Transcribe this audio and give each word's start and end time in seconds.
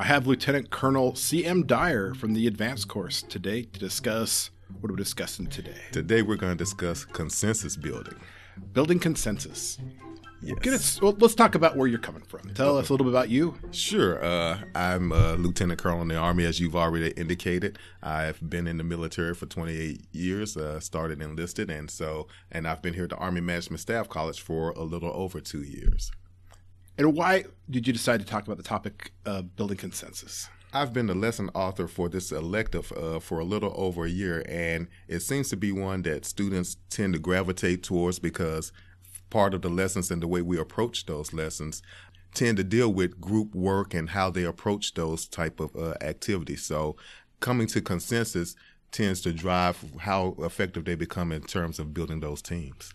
I 0.00 0.04
have 0.04 0.28
Lieutenant 0.28 0.70
Colonel 0.70 1.16
C.M. 1.16 1.66
Dyer 1.66 2.14
from 2.14 2.32
the 2.32 2.46
advanced 2.46 2.86
course 2.86 3.20
today 3.20 3.62
to 3.62 3.80
discuss 3.80 4.50
what 4.80 4.90
are 4.90 4.94
we 4.94 4.96
discussing 4.98 5.48
today? 5.48 5.74
Today 5.90 6.22
we're 6.22 6.36
going 6.36 6.52
to 6.52 6.64
discuss 6.64 7.04
consensus 7.04 7.76
building. 7.76 8.14
Building 8.74 9.00
consensus. 9.00 9.76
Yes. 10.40 10.56
Get 10.60 10.74
us, 10.74 11.02
well, 11.02 11.16
let's 11.18 11.34
talk 11.34 11.56
about 11.56 11.76
where 11.76 11.88
you're 11.88 11.98
coming 11.98 12.22
from. 12.22 12.54
Tell 12.54 12.78
us 12.78 12.90
a 12.90 12.92
little 12.92 13.06
bit 13.06 13.10
about 13.10 13.28
you. 13.28 13.58
Sure. 13.72 14.24
Uh, 14.24 14.60
I'm 14.72 15.10
a 15.10 15.34
lieutenant 15.34 15.82
colonel 15.82 16.02
in 16.02 16.06
the 16.06 16.14
Army, 16.14 16.44
as 16.44 16.60
you've 16.60 16.76
already 16.76 17.10
indicated. 17.10 17.76
I've 18.00 18.48
been 18.48 18.68
in 18.68 18.76
the 18.76 18.84
military 18.84 19.34
for 19.34 19.46
28 19.46 20.06
years, 20.12 20.56
uh, 20.56 20.78
started 20.78 21.20
enlisted, 21.20 21.70
and 21.70 21.90
so, 21.90 22.28
and 22.52 22.68
I've 22.68 22.82
been 22.82 22.94
here 22.94 23.04
at 23.04 23.10
the 23.10 23.16
Army 23.16 23.40
Management 23.40 23.80
Staff 23.80 24.08
College 24.08 24.40
for 24.40 24.70
a 24.70 24.84
little 24.84 25.10
over 25.12 25.40
two 25.40 25.62
years. 25.64 26.12
And 26.98 27.14
why 27.14 27.44
did 27.70 27.86
you 27.86 27.92
decide 27.92 28.18
to 28.18 28.26
talk 28.26 28.44
about 28.44 28.56
the 28.56 28.64
topic 28.64 29.12
of 29.24 29.54
building 29.54 29.76
consensus? 29.76 30.48
I've 30.72 30.92
been 30.92 31.06
the 31.06 31.14
lesson 31.14 31.48
author 31.54 31.86
for 31.86 32.08
this 32.08 32.32
elective 32.32 32.92
uh, 32.92 33.20
for 33.20 33.38
a 33.38 33.44
little 33.44 33.72
over 33.76 34.04
a 34.04 34.10
year, 34.10 34.44
and 34.48 34.88
it 35.06 35.20
seems 35.20 35.48
to 35.50 35.56
be 35.56 35.70
one 35.70 36.02
that 36.02 36.26
students 36.26 36.76
tend 36.90 37.14
to 37.14 37.20
gravitate 37.20 37.84
towards 37.84 38.18
because 38.18 38.72
part 39.30 39.54
of 39.54 39.62
the 39.62 39.68
lessons 39.68 40.10
and 40.10 40.20
the 40.20 40.26
way 40.26 40.42
we 40.42 40.58
approach 40.58 41.06
those 41.06 41.32
lessons 41.32 41.82
tend 42.34 42.56
to 42.56 42.64
deal 42.64 42.92
with 42.92 43.20
group 43.20 43.54
work 43.54 43.94
and 43.94 44.10
how 44.10 44.28
they 44.28 44.44
approach 44.44 44.94
those 44.94 45.28
type 45.28 45.60
of 45.60 45.74
uh, 45.76 45.94
activities. 46.00 46.64
So 46.64 46.96
coming 47.38 47.68
to 47.68 47.80
consensus 47.80 48.56
tends 48.90 49.20
to 49.20 49.32
drive 49.32 49.82
how 50.00 50.34
effective 50.40 50.84
they 50.84 50.96
become 50.96 51.30
in 51.30 51.42
terms 51.42 51.78
of 51.78 51.94
building 51.94 52.20
those 52.20 52.42
teams. 52.42 52.92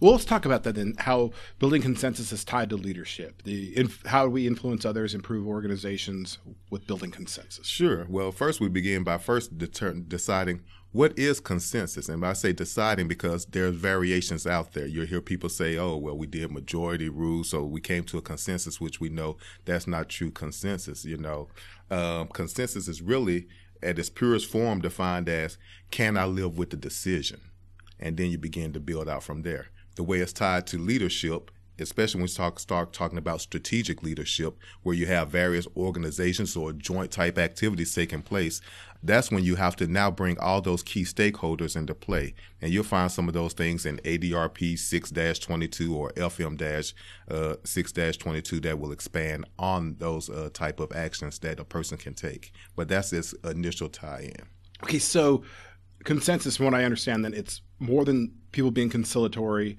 Well, 0.00 0.12
let's 0.12 0.24
talk 0.24 0.44
about 0.44 0.62
that 0.64 0.74
then. 0.74 0.94
How 0.98 1.30
building 1.58 1.82
consensus 1.82 2.32
is 2.32 2.44
tied 2.44 2.70
to 2.70 2.76
leadership. 2.76 3.42
The 3.42 3.76
inf- 3.76 4.04
how 4.06 4.28
we 4.28 4.46
influence 4.46 4.84
others, 4.84 5.14
improve 5.14 5.46
organizations 5.46 6.38
with 6.70 6.86
building 6.86 7.10
consensus. 7.10 7.66
Sure. 7.66 8.06
Well, 8.08 8.32
first 8.32 8.60
we 8.60 8.68
begin 8.68 9.04
by 9.04 9.18
first 9.18 9.58
deter- 9.58 9.94
deciding 9.94 10.62
what 10.92 11.18
is 11.18 11.40
consensus? 11.40 12.10
And 12.10 12.24
I 12.24 12.34
say 12.34 12.52
deciding 12.52 13.08
because 13.08 13.46
there's 13.46 13.74
variations 13.74 14.46
out 14.46 14.74
there. 14.74 14.86
You'll 14.86 15.06
hear 15.06 15.22
people 15.22 15.48
say, 15.48 15.78
oh, 15.78 15.96
well, 15.96 16.16
we 16.16 16.26
did 16.26 16.52
majority 16.52 17.08
rule, 17.08 17.44
so 17.44 17.64
we 17.64 17.80
came 17.80 18.04
to 18.04 18.18
a 18.18 18.22
consensus, 18.22 18.78
which 18.78 19.00
we 19.00 19.08
know 19.08 19.38
that's 19.64 19.86
not 19.86 20.10
true 20.10 20.30
consensus. 20.30 21.06
You 21.06 21.16
know, 21.16 21.48
um, 21.90 22.28
consensus 22.28 22.88
is 22.88 23.00
really 23.00 23.48
at 23.82 23.98
its 23.98 24.10
purest 24.10 24.50
form 24.50 24.80
defined 24.80 25.28
as 25.28 25.56
can 25.90 26.18
I 26.18 26.26
live 26.26 26.58
with 26.58 26.70
the 26.70 26.76
decision? 26.76 27.40
And 27.98 28.16
then 28.16 28.30
you 28.30 28.36
begin 28.36 28.72
to 28.74 28.80
build 28.80 29.08
out 29.08 29.22
from 29.22 29.42
there. 29.42 29.68
The 29.96 30.02
way 30.02 30.18
it's 30.18 30.32
tied 30.32 30.66
to 30.68 30.78
leadership 30.78 31.50
especially 31.78 32.20
when 32.20 32.26
we 32.26 32.32
talk, 32.32 32.58
start 32.58 32.92
talking 32.92 33.18
about 33.18 33.40
strategic 33.40 34.02
leadership, 34.02 34.56
where 34.82 34.94
you 34.94 35.06
have 35.06 35.28
various 35.28 35.66
organizations 35.76 36.56
or 36.56 36.72
joint 36.72 37.10
type 37.10 37.38
activities 37.38 37.94
taking 37.94 38.22
place, 38.22 38.60
that's 39.02 39.32
when 39.32 39.42
you 39.42 39.56
have 39.56 39.74
to 39.74 39.86
now 39.88 40.10
bring 40.10 40.38
all 40.38 40.60
those 40.60 40.82
key 40.82 41.02
stakeholders 41.02 41.74
into 41.74 41.94
play. 41.94 42.34
And 42.60 42.72
you'll 42.72 42.84
find 42.84 43.10
some 43.10 43.26
of 43.26 43.34
those 43.34 43.52
things 43.52 43.84
in 43.84 43.98
ADRP 43.98 44.78
6 44.78 45.10
22 45.40 45.96
or 45.96 46.10
FM 46.12 46.92
uh, 47.28 47.56
6 47.64 47.92
22 47.92 48.60
that 48.60 48.78
will 48.78 48.92
expand 48.92 49.44
on 49.58 49.96
those 49.98 50.30
uh, 50.30 50.50
type 50.52 50.78
of 50.78 50.92
actions 50.92 51.38
that 51.40 51.58
a 51.58 51.64
person 51.64 51.98
can 51.98 52.14
take. 52.14 52.52
But 52.76 52.88
that's 52.88 53.12
its 53.12 53.32
initial 53.44 53.88
tie 53.88 54.30
in. 54.38 54.46
Okay, 54.84 54.98
so 54.98 55.42
consensus, 56.04 56.56
from 56.56 56.66
what 56.66 56.74
I 56.74 56.84
understand, 56.84 57.24
then 57.24 57.34
it's 57.34 57.62
more 57.78 58.04
than 58.04 58.32
people 58.52 58.70
being 58.70 58.90
conciliatory 58.90 59.76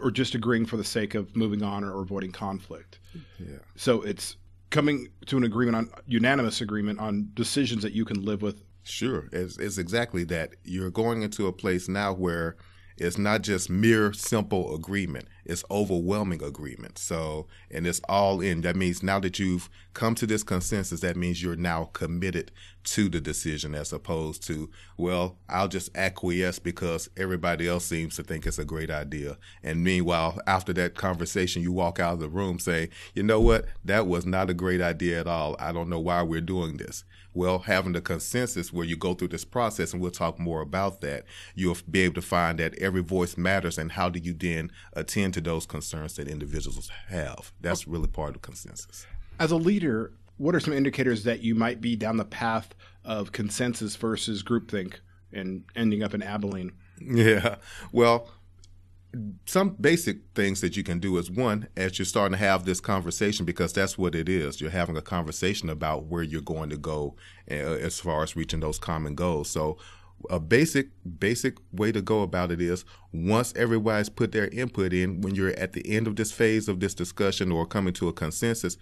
or 0.00 0.10
just 0.10 0.34
agreeing 0.34 0.64
for 0.64 0.76
the 0.76 0.84
sake 0.84 1.14
of 1.14 1.34
moving 1.36 1.62
on 1.62 1.84
or 1.84 2.00
avoiding 2.00 2.32
conflict. 2.32 2.98
Yeah. 3.38 3.58
So 3.76 4.02
it's 4.02 4.36
coming 4.70 5.08
to 5.26 5.36
an 5.36 5.44
agreement 5.44 5.76
on 5.76 5.90
unanimous 6.06 6.60
agreement 6.60 6.98
on 7.00 7.30
decisions 7.34 7.82
that 7.82 7.92
you 7.92 8.04
can 8.04 8.24
live 8.24 8.42
with. 8.42 8.62
Sure, 8.82 9.28
it's, 9.32 9.58
it's 9.58 9.78
exactly 9.78 10.24
that. 10.24 10.54
You're 10.64 10.90
going 10.90 11.22
into 11.22 11.46
a 11.46 11.52
place 11.52 11.88
now 11.88 12.12
where 12.12 12.56
it's 12.96 13.18
not 13.18 13.42
just 13.42 13.68
mere 13.68 14.12
simple 14.12 14.74
agreement. 14.74 15.26
It's 15.44 15.64
overwhelming 15.70 16.42
agreement. 16.42 16.98
So 16.98 17.48
and 17.70 17.86
it's 17.86 18.00
all 18.08 18.40
in. 18.40 18.60
That 18.60 18.76
means 18.76 19.02
now 19.02 19.18
that 19.20 19.38
you've 19.38 19.68
come 19.94 20.14
to 20.16 20.26
this 20.26 20.42
consensus 20.42 21.00
that 21.00 21.16
means 21.16 21.42
you're 21.42 21.56
now 21.56 21.90
committed 21.92 22.52
to 22.84 23.08
the 23.08 23.20
decision 23.20 23.74
as 23.74 23.94
opposed 23.94 24.42
to 24.46 24.68
well 24.98 25.38
i'll 25.48 25.68
just 25.68 25.88
acquiesce 25.96 26.58
because 26.58 27.08
everybody 27.16 27.66
else 27.66 27.86
seems 27.86 28.14
to 28.16 28.22
think 28.22 28.46
it's 28.46 28.58
a 28.58 28.64
great 28.64 28.90
idea. 28.90 29.38
And 29.62 29.82
meanwhile 29.82 30.38
after 30.46 30.72
that 30.74 30.94
conversation 30.94 31.62
you 31.62 31.72
walk 31.72 31.98
out 31.98 32.14
of 32.14 32.20
the 32.20 32.28
room 32.28 32.58
saying 32.58 32.88
you 33.14 33.22
know 33.22 33.40
what? 33.40 33.66
That 33.84 34.06
was 34.06 34.24
not 34.26 34.50
a 34.50 34.54
great 34.54 34.80
idea 34.80 35.20
at 35.20 35.26
all. 35.26 35.56
I 35.58 35.72
don't 35.72 35.88
know 35.88 36.00
why 36.00 36.22
we're 36.22 36.40
doing 36.40 36.76
this 36.76 37.04
well, 37.34 37.58
having 37.60 37.92
the 37.92 38.00
consensus 38.00 38.72
where 38.72 38.86
you 38.86 38.96
go 38.96 39.14
through 39.14 39.28
this 39.28 39.44
process, 39.44 39.92
and 39.92 40.00
we'll 40.00 40.10
talk 40.10 40.38
more 40.38 40.60
about 40.60 41.00
that, 41.00 41.24
you'll 41.54 41.76
be 41.90 42.00
able 42.00 42.14
to 42.14 42.22
find 42.22 42.58
that 42.60 42.78
every 42.78 43.02
voice 43.02 43.36
matters, 43.36 43.76
and 43.76 43.92
how 43.92 44.08
do 44.08 44.20
you 44.20 44.32
then 44.32 44.70
attend 44.92 45.34
to 45.34 45.40
those 45.40 45.66
concerns 45.66 46.14
that 46.14 46.28
individuals 46.28 46.90
have? 47.08 47.52
That's 47.60 47.86
really 47.86 48.08
part 48.08 48.36
of 48.36 48.42
consensus. 48.42 49.06
As 49.40 49.50
a 49.50 49.56
leader, 49.56 50.12
what 50.36 50.54
are 50.54 50.60
some 50.60 50.72
indicators 50.72 51.24
that 51.24 51.40
you 51.40 51.54
might 51.54 51.80
be 51.80 51.96
down 51.96 52.16
the 52.16 52.24
path 52.24 52.74
of 53.04 53.32
consensus 53.32 53.96
versus 53.96 54.42
groupthink 54.42 54.94
and 55.32 55.64
ending 55.76 56.02
up 56.02 56.14
in 56.14 56.22
Abilene? 56.22 56.72
Yeah. 57.00 57.56
Well, 57.90 58.30
some 59.46 59.70
basic 59.80 60.18
things 60.34 60.60
that 60.60 60.76
you 60.76 60.82
can 60.82 60.98
do 60.98 61.16
is 61.18 61.30
one, 61.30 61.68
as 61.76 61.98
you're 61.98 62.06
starting 62.06 62.38
to 62.38 62.44
have 62.44 62.64
this 62.64 62.80
conversation, 62.80 63.44
because 63.44 63.72
that's 63.72 63.98
what 63.98 64.14
it 64.14 64.28
is. 64.28 64.60
You're 64.60 64.70
having 64.70 64.96
a 64.96 65.02
conversation 65.02 65.68
about 65.68 66.04
where 66.04 66.22
you're 66.22 66.40
going 66.40 66.70
to 66.70 66.76
go 66.76 67.16
uh, 67.50 67.54
as 67.54 68.00
far 68.00 68.22
as 68.22 68.36
reaching 68.36 68.60
those 68.60 68.78
common 68.78 69.14
goals. 69.14 69.50
So, 69.50 69.78
a 70.30 70.40
basic 70.40 70.88
basic 71.18 71.58
way 71.72 71.92
to 71.92 72.00
go 72.00 72.22
about 72.22 72.50
it 72.50 72.60
is 72.60 72.84
once 73.12 73.52
everybody's 73.56 74.08
put 74.08 74.32
their 74.32 74.48
input 74.48 74.92
in, 74.92 75.20
when 75.20 75.34
you're 75.34 75.50
at 75.58 75.72
the 75.72 75.94
end 75.94 76.06
of 76.06 76.16
this 76.16 76.32
phase 76.32 76.68
of 76.68 76.80
this 76.80 76.94
discussion 76.94 77.52
or 77.52 77.66
coming 77.66 77.92
to 77.94 78.08
a 78.08 78.12
consensus, 78.12 78.76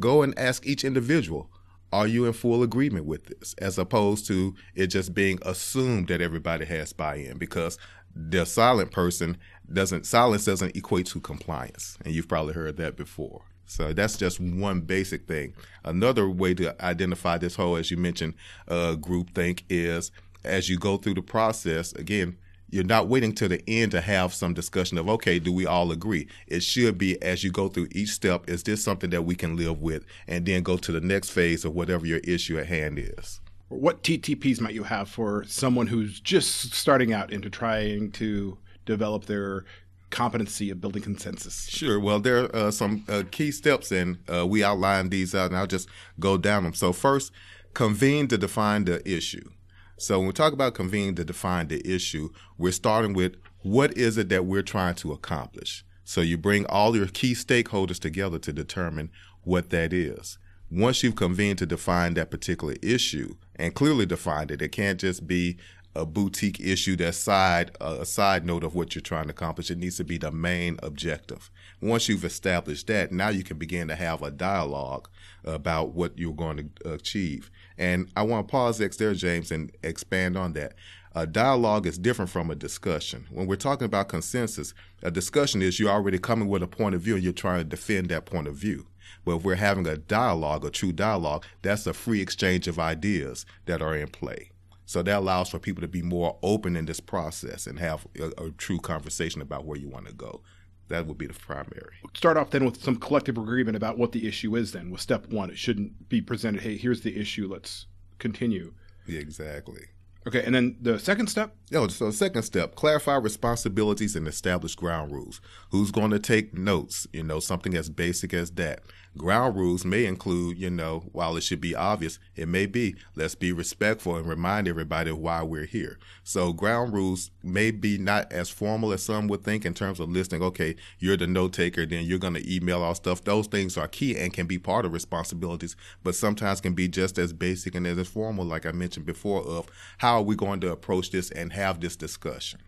go 0.00 0.22
and 0.22 0.38
ask 0.38 0.66
each 0.66 0.84
individual. 0.84 1.50
Are 1.92 2.06
you 2.06 2.26
in 2.26 2.32
full 2.32 2.62
agreement 2.62 3.06
with 3.06 3.26
this? 3.26 3.54
As 3.58 3.78
opposed 3.78 4.26
to 4.26 4.54
it 4.74 4.88
just 4.88 5.14
being 5.14 5.38
assumed 5.42 6.08
that 6.08 6.20
everybody 6.20 6.64
has 6.64 6.92
buy 6.92 7.16
in 7.16 7.38
because 7.38 7.78
the 8.16 8.46
silent 8.46 8.90
person 8.90 9.36
doesn't 9.70 10.06
silence 10.06 10.44
doesn't 10.44 10.74
equate 10.74 11.06
to 11.06 11.20
compliance, 11.20 11.98
and 12.04 12.14
you've 12.14 12.28
probably 12.28 12.54
heard 12.54 12.76
that 12.78 12.96
before. 12.96 13.42
So 13.66 13.92
that's 13.92 14.16
just 14.16 14.40
one 14.40 14.80
basic 14.80 15.26
thing. 15.26 15.54
Another 15.84 16.28
way 16.30 16.54
to 16.54 16.80
identify 16.84 17.36
this 17.36 17.56
whole, 17.56 17.76
as 17.76 17.90
you 17.90 17.96
mentioned, 17.96 18.34
uh, 18.68 18.94
group 18.94 19.34
think 19.34 19.64
is 19.68 20.12
as 20.44 20.68
you 20.68 20.78
go 20.78 20.96
through 20.96 21.14
the 21.14 21.22
process. 21.22 21.92
Again, 21.92 22.38
you're 22.70 22.84
not 22.84 23.08
waiting 23.08 23.34
to 23.34 23.48
the 23.48 23.62
end 23.68 23.92
to 23.92 24.00
have 24.00 24.32
some 24.32 24.54
discussion 24.54 24.98
of 24.98 25.08
okay, 25.08 25.38
do 25.38 25.52
we 25.52 25.66
all 25.66 25.90
agree? 25.92 26.28
It 26.46 26.62
should 26.62 26.96
be 26.96 27.20
as 27.22 27.44
you 27.44 27.50
go 27.50 27.68
through 27.68 27.88
each 27.92 28.10
step. 28.10 28.48
Is 28.48 28.62
this 28.62 28.82
something 28.82 29.10
that 29.10 29.22
we 29.22 29.34
can 29.34 29.56
live 29.56 29.80
with, 29.80 30.04
and 30.26 30.46
then 30.46 30.62
go 30.62 30.76
to 30.76 30.92
the 30.92 31.00
next 31.00 31.30
phase 31.30 31.64
of 31.64 31.74
whatever 31.74 32.06
your 32.06 32.20
issue 32.20 32.58
at 32.58 32.66
hand 32.66 32.98
is. 32.98 33.40
What 33.68 34.02
TTPs 34.02 34.60
might 34.60 34.74
you 34.74 34.84
have 34.84 35.08
for 35.08 35.44
someone 35.44 35.88
who's 35.88 36.20
just 36.20 36.72
starting 36.72 37.12
out 37.12 37.32
into 37.32 37.50
trying 37.50 38.12
to 38.12 38.58
develop 38.84 39.24
their 39.24 39.64
competency 40.10 40.70
of 40.70 40.80
building 40.80 41.02
consensus? 41.02 41.66
Sure. 41.68 41.98
Well, 41.98 42.20
there 42.20 42.44
are 42.44 42.56
uh, 42.56 42.70
some 42.70 43.04
uh, 43.08 43.24
key 43.30 43.50
steps, 43.50 43.90
and 43.90 44.18
uh, 44.32 44.46
we 44.46 44.62
outline 44.62 45.08
these 45.08 45.34
out, 45.34 45.50
and 45.50 45.56
I'll 45.56 45.66
just 45.66 45.88
go 46.20 46.38
down 46.38 46.62
them. 46.62 46.74
So, 46.74 46.92
first, 46.92 47.32
convene 47.74 48.28
to 48.28 48.38
define 48.38 48.84
the 48.84 49.06
issue. 49.08 49.50
So, 49.98 50.18
when 50.18 50.28
we 50.28 50.32
talk 50.32 50.52
about 50.52 50.74
convene 50.74 51.14
to 51.16 51.24
define 51.24 51.68
the 51.68 51.86
issue, 51.86 52.30
we're 52.56 52.72
starting 52.72 53.14
with 53.14 53.34
what 53.62 53.96
is 53.96 54.16
it 54.16 54.28
that 54.28 54.46
we're 54.46 54.62
trying 54.62 54.94
to 54.96 55.12
accomplish. 55.12 55.84
So, 56.04 56.20
you 56.20 56.38
bring 56.38 56.66
all 56.66 56.96
your 56.96 57.08
key 57.08 57.34
stakeholders 57.34 57.98
together 57.98 58.38
to 58.38 58.52
determine 58.52 59.10
what 59.42 59.70
that 59.70 59.92
is. 59.92 60.38
Once 60.70 61.02
you've 61.02 61.16
convened 61.16 61.58
to 61.58 61.66
define 61.66 62.14
that 62.14 62.30
particular 62.30 62.74
issue 62.82 63.36
and 63.54 63.74
clearly 63.74 64.04
defined 64.04 64.50
it, 64.50 64.60
it 64.60 64.72
can't 64.72 64.98
just 64.98 65.26
be 65.26 65.56
a 65.94 66.04
boutique 66.04 66.60
issue 66.60 66.94
that's 66.96 67.16
side 67.16 67.70
uh, 67.80 67.98
a 68.00 68.04
side 68.04 68.44
note 68.44 68.62
of 68.62 68.74
what 68.74 68.94
you're 68.94 69.00
trying 69.00 69.24
to 69.24 69.30
accomplish. 69.30 69.70
It 69.70 69.78
needs 69.78 69.96
to 69.96 70.04
be 70.04 70.18
the 70.18 70.30
main 70.30 70.78
objective. 70.82 71.50
Once 71.80 72.08
you've 72.08 72.24
established 72.24 72.88
that, 72.88 73.12
now 73.12 73.28
you 73.28 73.42
can 73.42 73.58
begin 73.58 73.88
to 73.88 73.94
have 73.94 74.22
a 74.22 74.30
dialogue 74.30 75.08
about 75.44 75.94
what 75.94 76.18
you're 76.18 76.34
going 76.34 76.70
to 76.82 76.92
achieve. 76.92 77.50
And 77.78 78.10
I 78.16 78.22
want 78.22 78.46
to 78.46 78.50
pause 78.50 78.80
X 78.80 78.96
there, 78.96 79.14
James, 79.14 79.50
and 79.50 79.70
expand 79.82 80.36
on 80.36 80.52
that. 80.54 80.74
A 81.14 81.26
dialogue 81.26 81.86
is 81.86 81.96
different 81.96 82.30
from 82.30 82.50
a 82.50 82.54
discussion. 82.54 83.26
When 83.30 83.46
we're 83.46 83.56
talking 83.56 83.86
about 83.86 84.08
consensus, 84.08 84.74
a 85.02 85.10
discussion 85.10 85.62
is 85.62 85.80
you're 85.80 85.90
already 85.90 86.18
coming 86.18 86.48
with 86.48 86.62
a 86.62 86.66
point 86.66 86.94
of 86.94 87.00
view 87.00 87.14
and 87.14 87.24
you're 87.24 87.32
trying 87.32 87.60
to 87.60 87.64
defend 87.64 88.10
that 88.10 88.26
point 88.26 88.48
of 88.48 88.54
view. 88.54 88.86
But 89.26 89.36
if 89.36 89.44
we're 89.44 89.56
having 89.56 89.86
a 89.86 89.98
dialogue, 89.98 90.64
a 90.64 90.70
true 90.70 90.92
dialogue, 90.92 91.44
that's 91.60 91.86
a 91.86 91.92
free 91.92 92.22
exchange 92.22 92.66
of 92.68 92.78
ideas 92.78 93.44
that 93.66 93.82
are 93.82 93.94
in 93.94 94.08
play. 94.08 94.52
So 94.86 95.02
that 95.02 95.18
allows 95.18 95.50
for 95.50 95.58
people 95.58 95.82
to 95.82 95.88
be 95.88 96.00
more 96.00 96.38
open 96.42 96.76
in 96.76 96.86
this 96.86 97.00
process 97.00 97.66
and 97.66 97.78
have 97.78 98.06
a, 98.18 98.46
a 98.46 98.50
true 98.52 98.78
conversation 98.78 99.42
about 99.42 99.66
where 99.66 99.76
you 99.76 99.88
want 99.88 100.06
to 100.06 100.14
go. 100.14 100.42
that 100.88 101.06
would 101.06 101.18
be 101.18 101.26
the 101.26 101.34
primary. 101.34 101.96
Start 102.14 102.36
off 102.36 102.50
then 102.50 102.64
with 102.64 102.80
some 102.82 102.96
collective 102.96 103.36
agreement 103.36 103.76
about 103.76 103.98
what 103.98 104.12
the 104.12 104.28
issue 104.28 104.54
is. 104.54 104.70
Then 104.72 104.90
with 104.90 105.00
step 105.00 105.26
one, 105.26 105.50
it 105.50 105.58
shouldn't 105.58 106.08
be 106.08 106.20
presented. 106.20 106.62
Hey, 106.62 106.76
here's 106.76 107.00
the 107.00 107.18
issue. 107.18 107.48
Let's 107.50 107.86
continue. 108.20 108.74
Yeah, 109.06 109.18
exactly. 109.18 109.82
Okay, 110.26 110.42
and 110.44 110.54
then 110.54 110.76
the 110.80 110.98
second 110.98 111.28
step? 111.28 111.54
Oh, 111.72 111.86
so 111.86 112.06
the 112.06 112.12
second 112.12 112.42
step, 112.42 112.74
clarify 112.74 113.14
responsibilities 113.16 114.16
and 114.16 114.26
establish 114.26 114.74
ground 114.74 115.12
rules. 115.12 115.40
Who's 115.70 115.92
going 115.92 116.10
to 116.10 116.18
take 116.18 116.52
notes? 116.52 117.06
You 117.12 117.22
know, 117.22 117.38
something 117.38 117.74
as 117.74 117.88
basic 117.88 118.34
as 118.34 118.50
that. 118.52 118.80
Ground 119.16 119.56
rules 119.56 119.84
may 119.84 120.04
include, 120.04 120.58
you 120.58 120.68
know, 120.68 121.04
while 121.12 121.36
it 121.36 121.40
should 121.40 121.60
be 121.60 121.74
obvious, 121.74 122.18
it 122.34 122.48
may 122.48 122.66
be 122.66 122.96
let's 123.14 123.34
be 123.34 123.50
respectful 123.50 124.16
and 124.16 124.26
remind 124.26 124.68
everybody 124.68 125.10
why 125.10 125.42
we're 125.42 125.64
here. 125.64 125.98
So 126.22 126.52
ground 126.52 126.92
rules 126.92 127.30
may 127.42 127.70
be 127.70 127.96
not 127.96 128.30
as 128.30 128.50
formal 128.50 128.92
as 128.92 129.02
some 129.02 129.26
would 129.28 129.42
think 129.42 129.64
in 129.64 129.72
terms 129.72 130.00
of 130.00 130.10
listing, 130.10 130.42
okay, 130.42 130.76
you're 130.98 131.16
the 131.16 131.26
note 131.26 131.54
taker, 131.54 131.86
then 131.86 132.04
you're 132.04 132.18
going 132.18 132.34
to 132.34 132.54
email 132.54 132.82
all 132.82 132.94
stuff. 132.94 133.24
Those 133.24 133.46
things 133.46 133.78
are 133.78 133.88
key 133.88 134.16
and 134.18 134.32
can 134.32 134.46
be 134.46 134.58
part 134.58 134.84
of 134.84 134.92
responsibilities, 134.92 135.76
but 136.02 136.14
sometimes 136.14 136.60
can 136.60 136.74
be 136.74 136.88
just 136.88 137.18
as 137.18 137.32
basic 137.32 137.74
and 137.74 137.86
as 137.86 138.08
formal, 138.08 138.44
like 138.44 138.66
I 138.66 138.72
mentioned 138.72 139.06
before, 139.06 139.42
of 139.42 139.66
how 139.98 140.16
are 140.16 140.22
we 140.22 140.36
going 140.36 140.60
to 140.60 140.72
approach 140.72 141.10
this 141.10 141.30
and 141.30 141.52
have 141.54 141.80
this 141.80 141.96
discussion. 141.96 142.60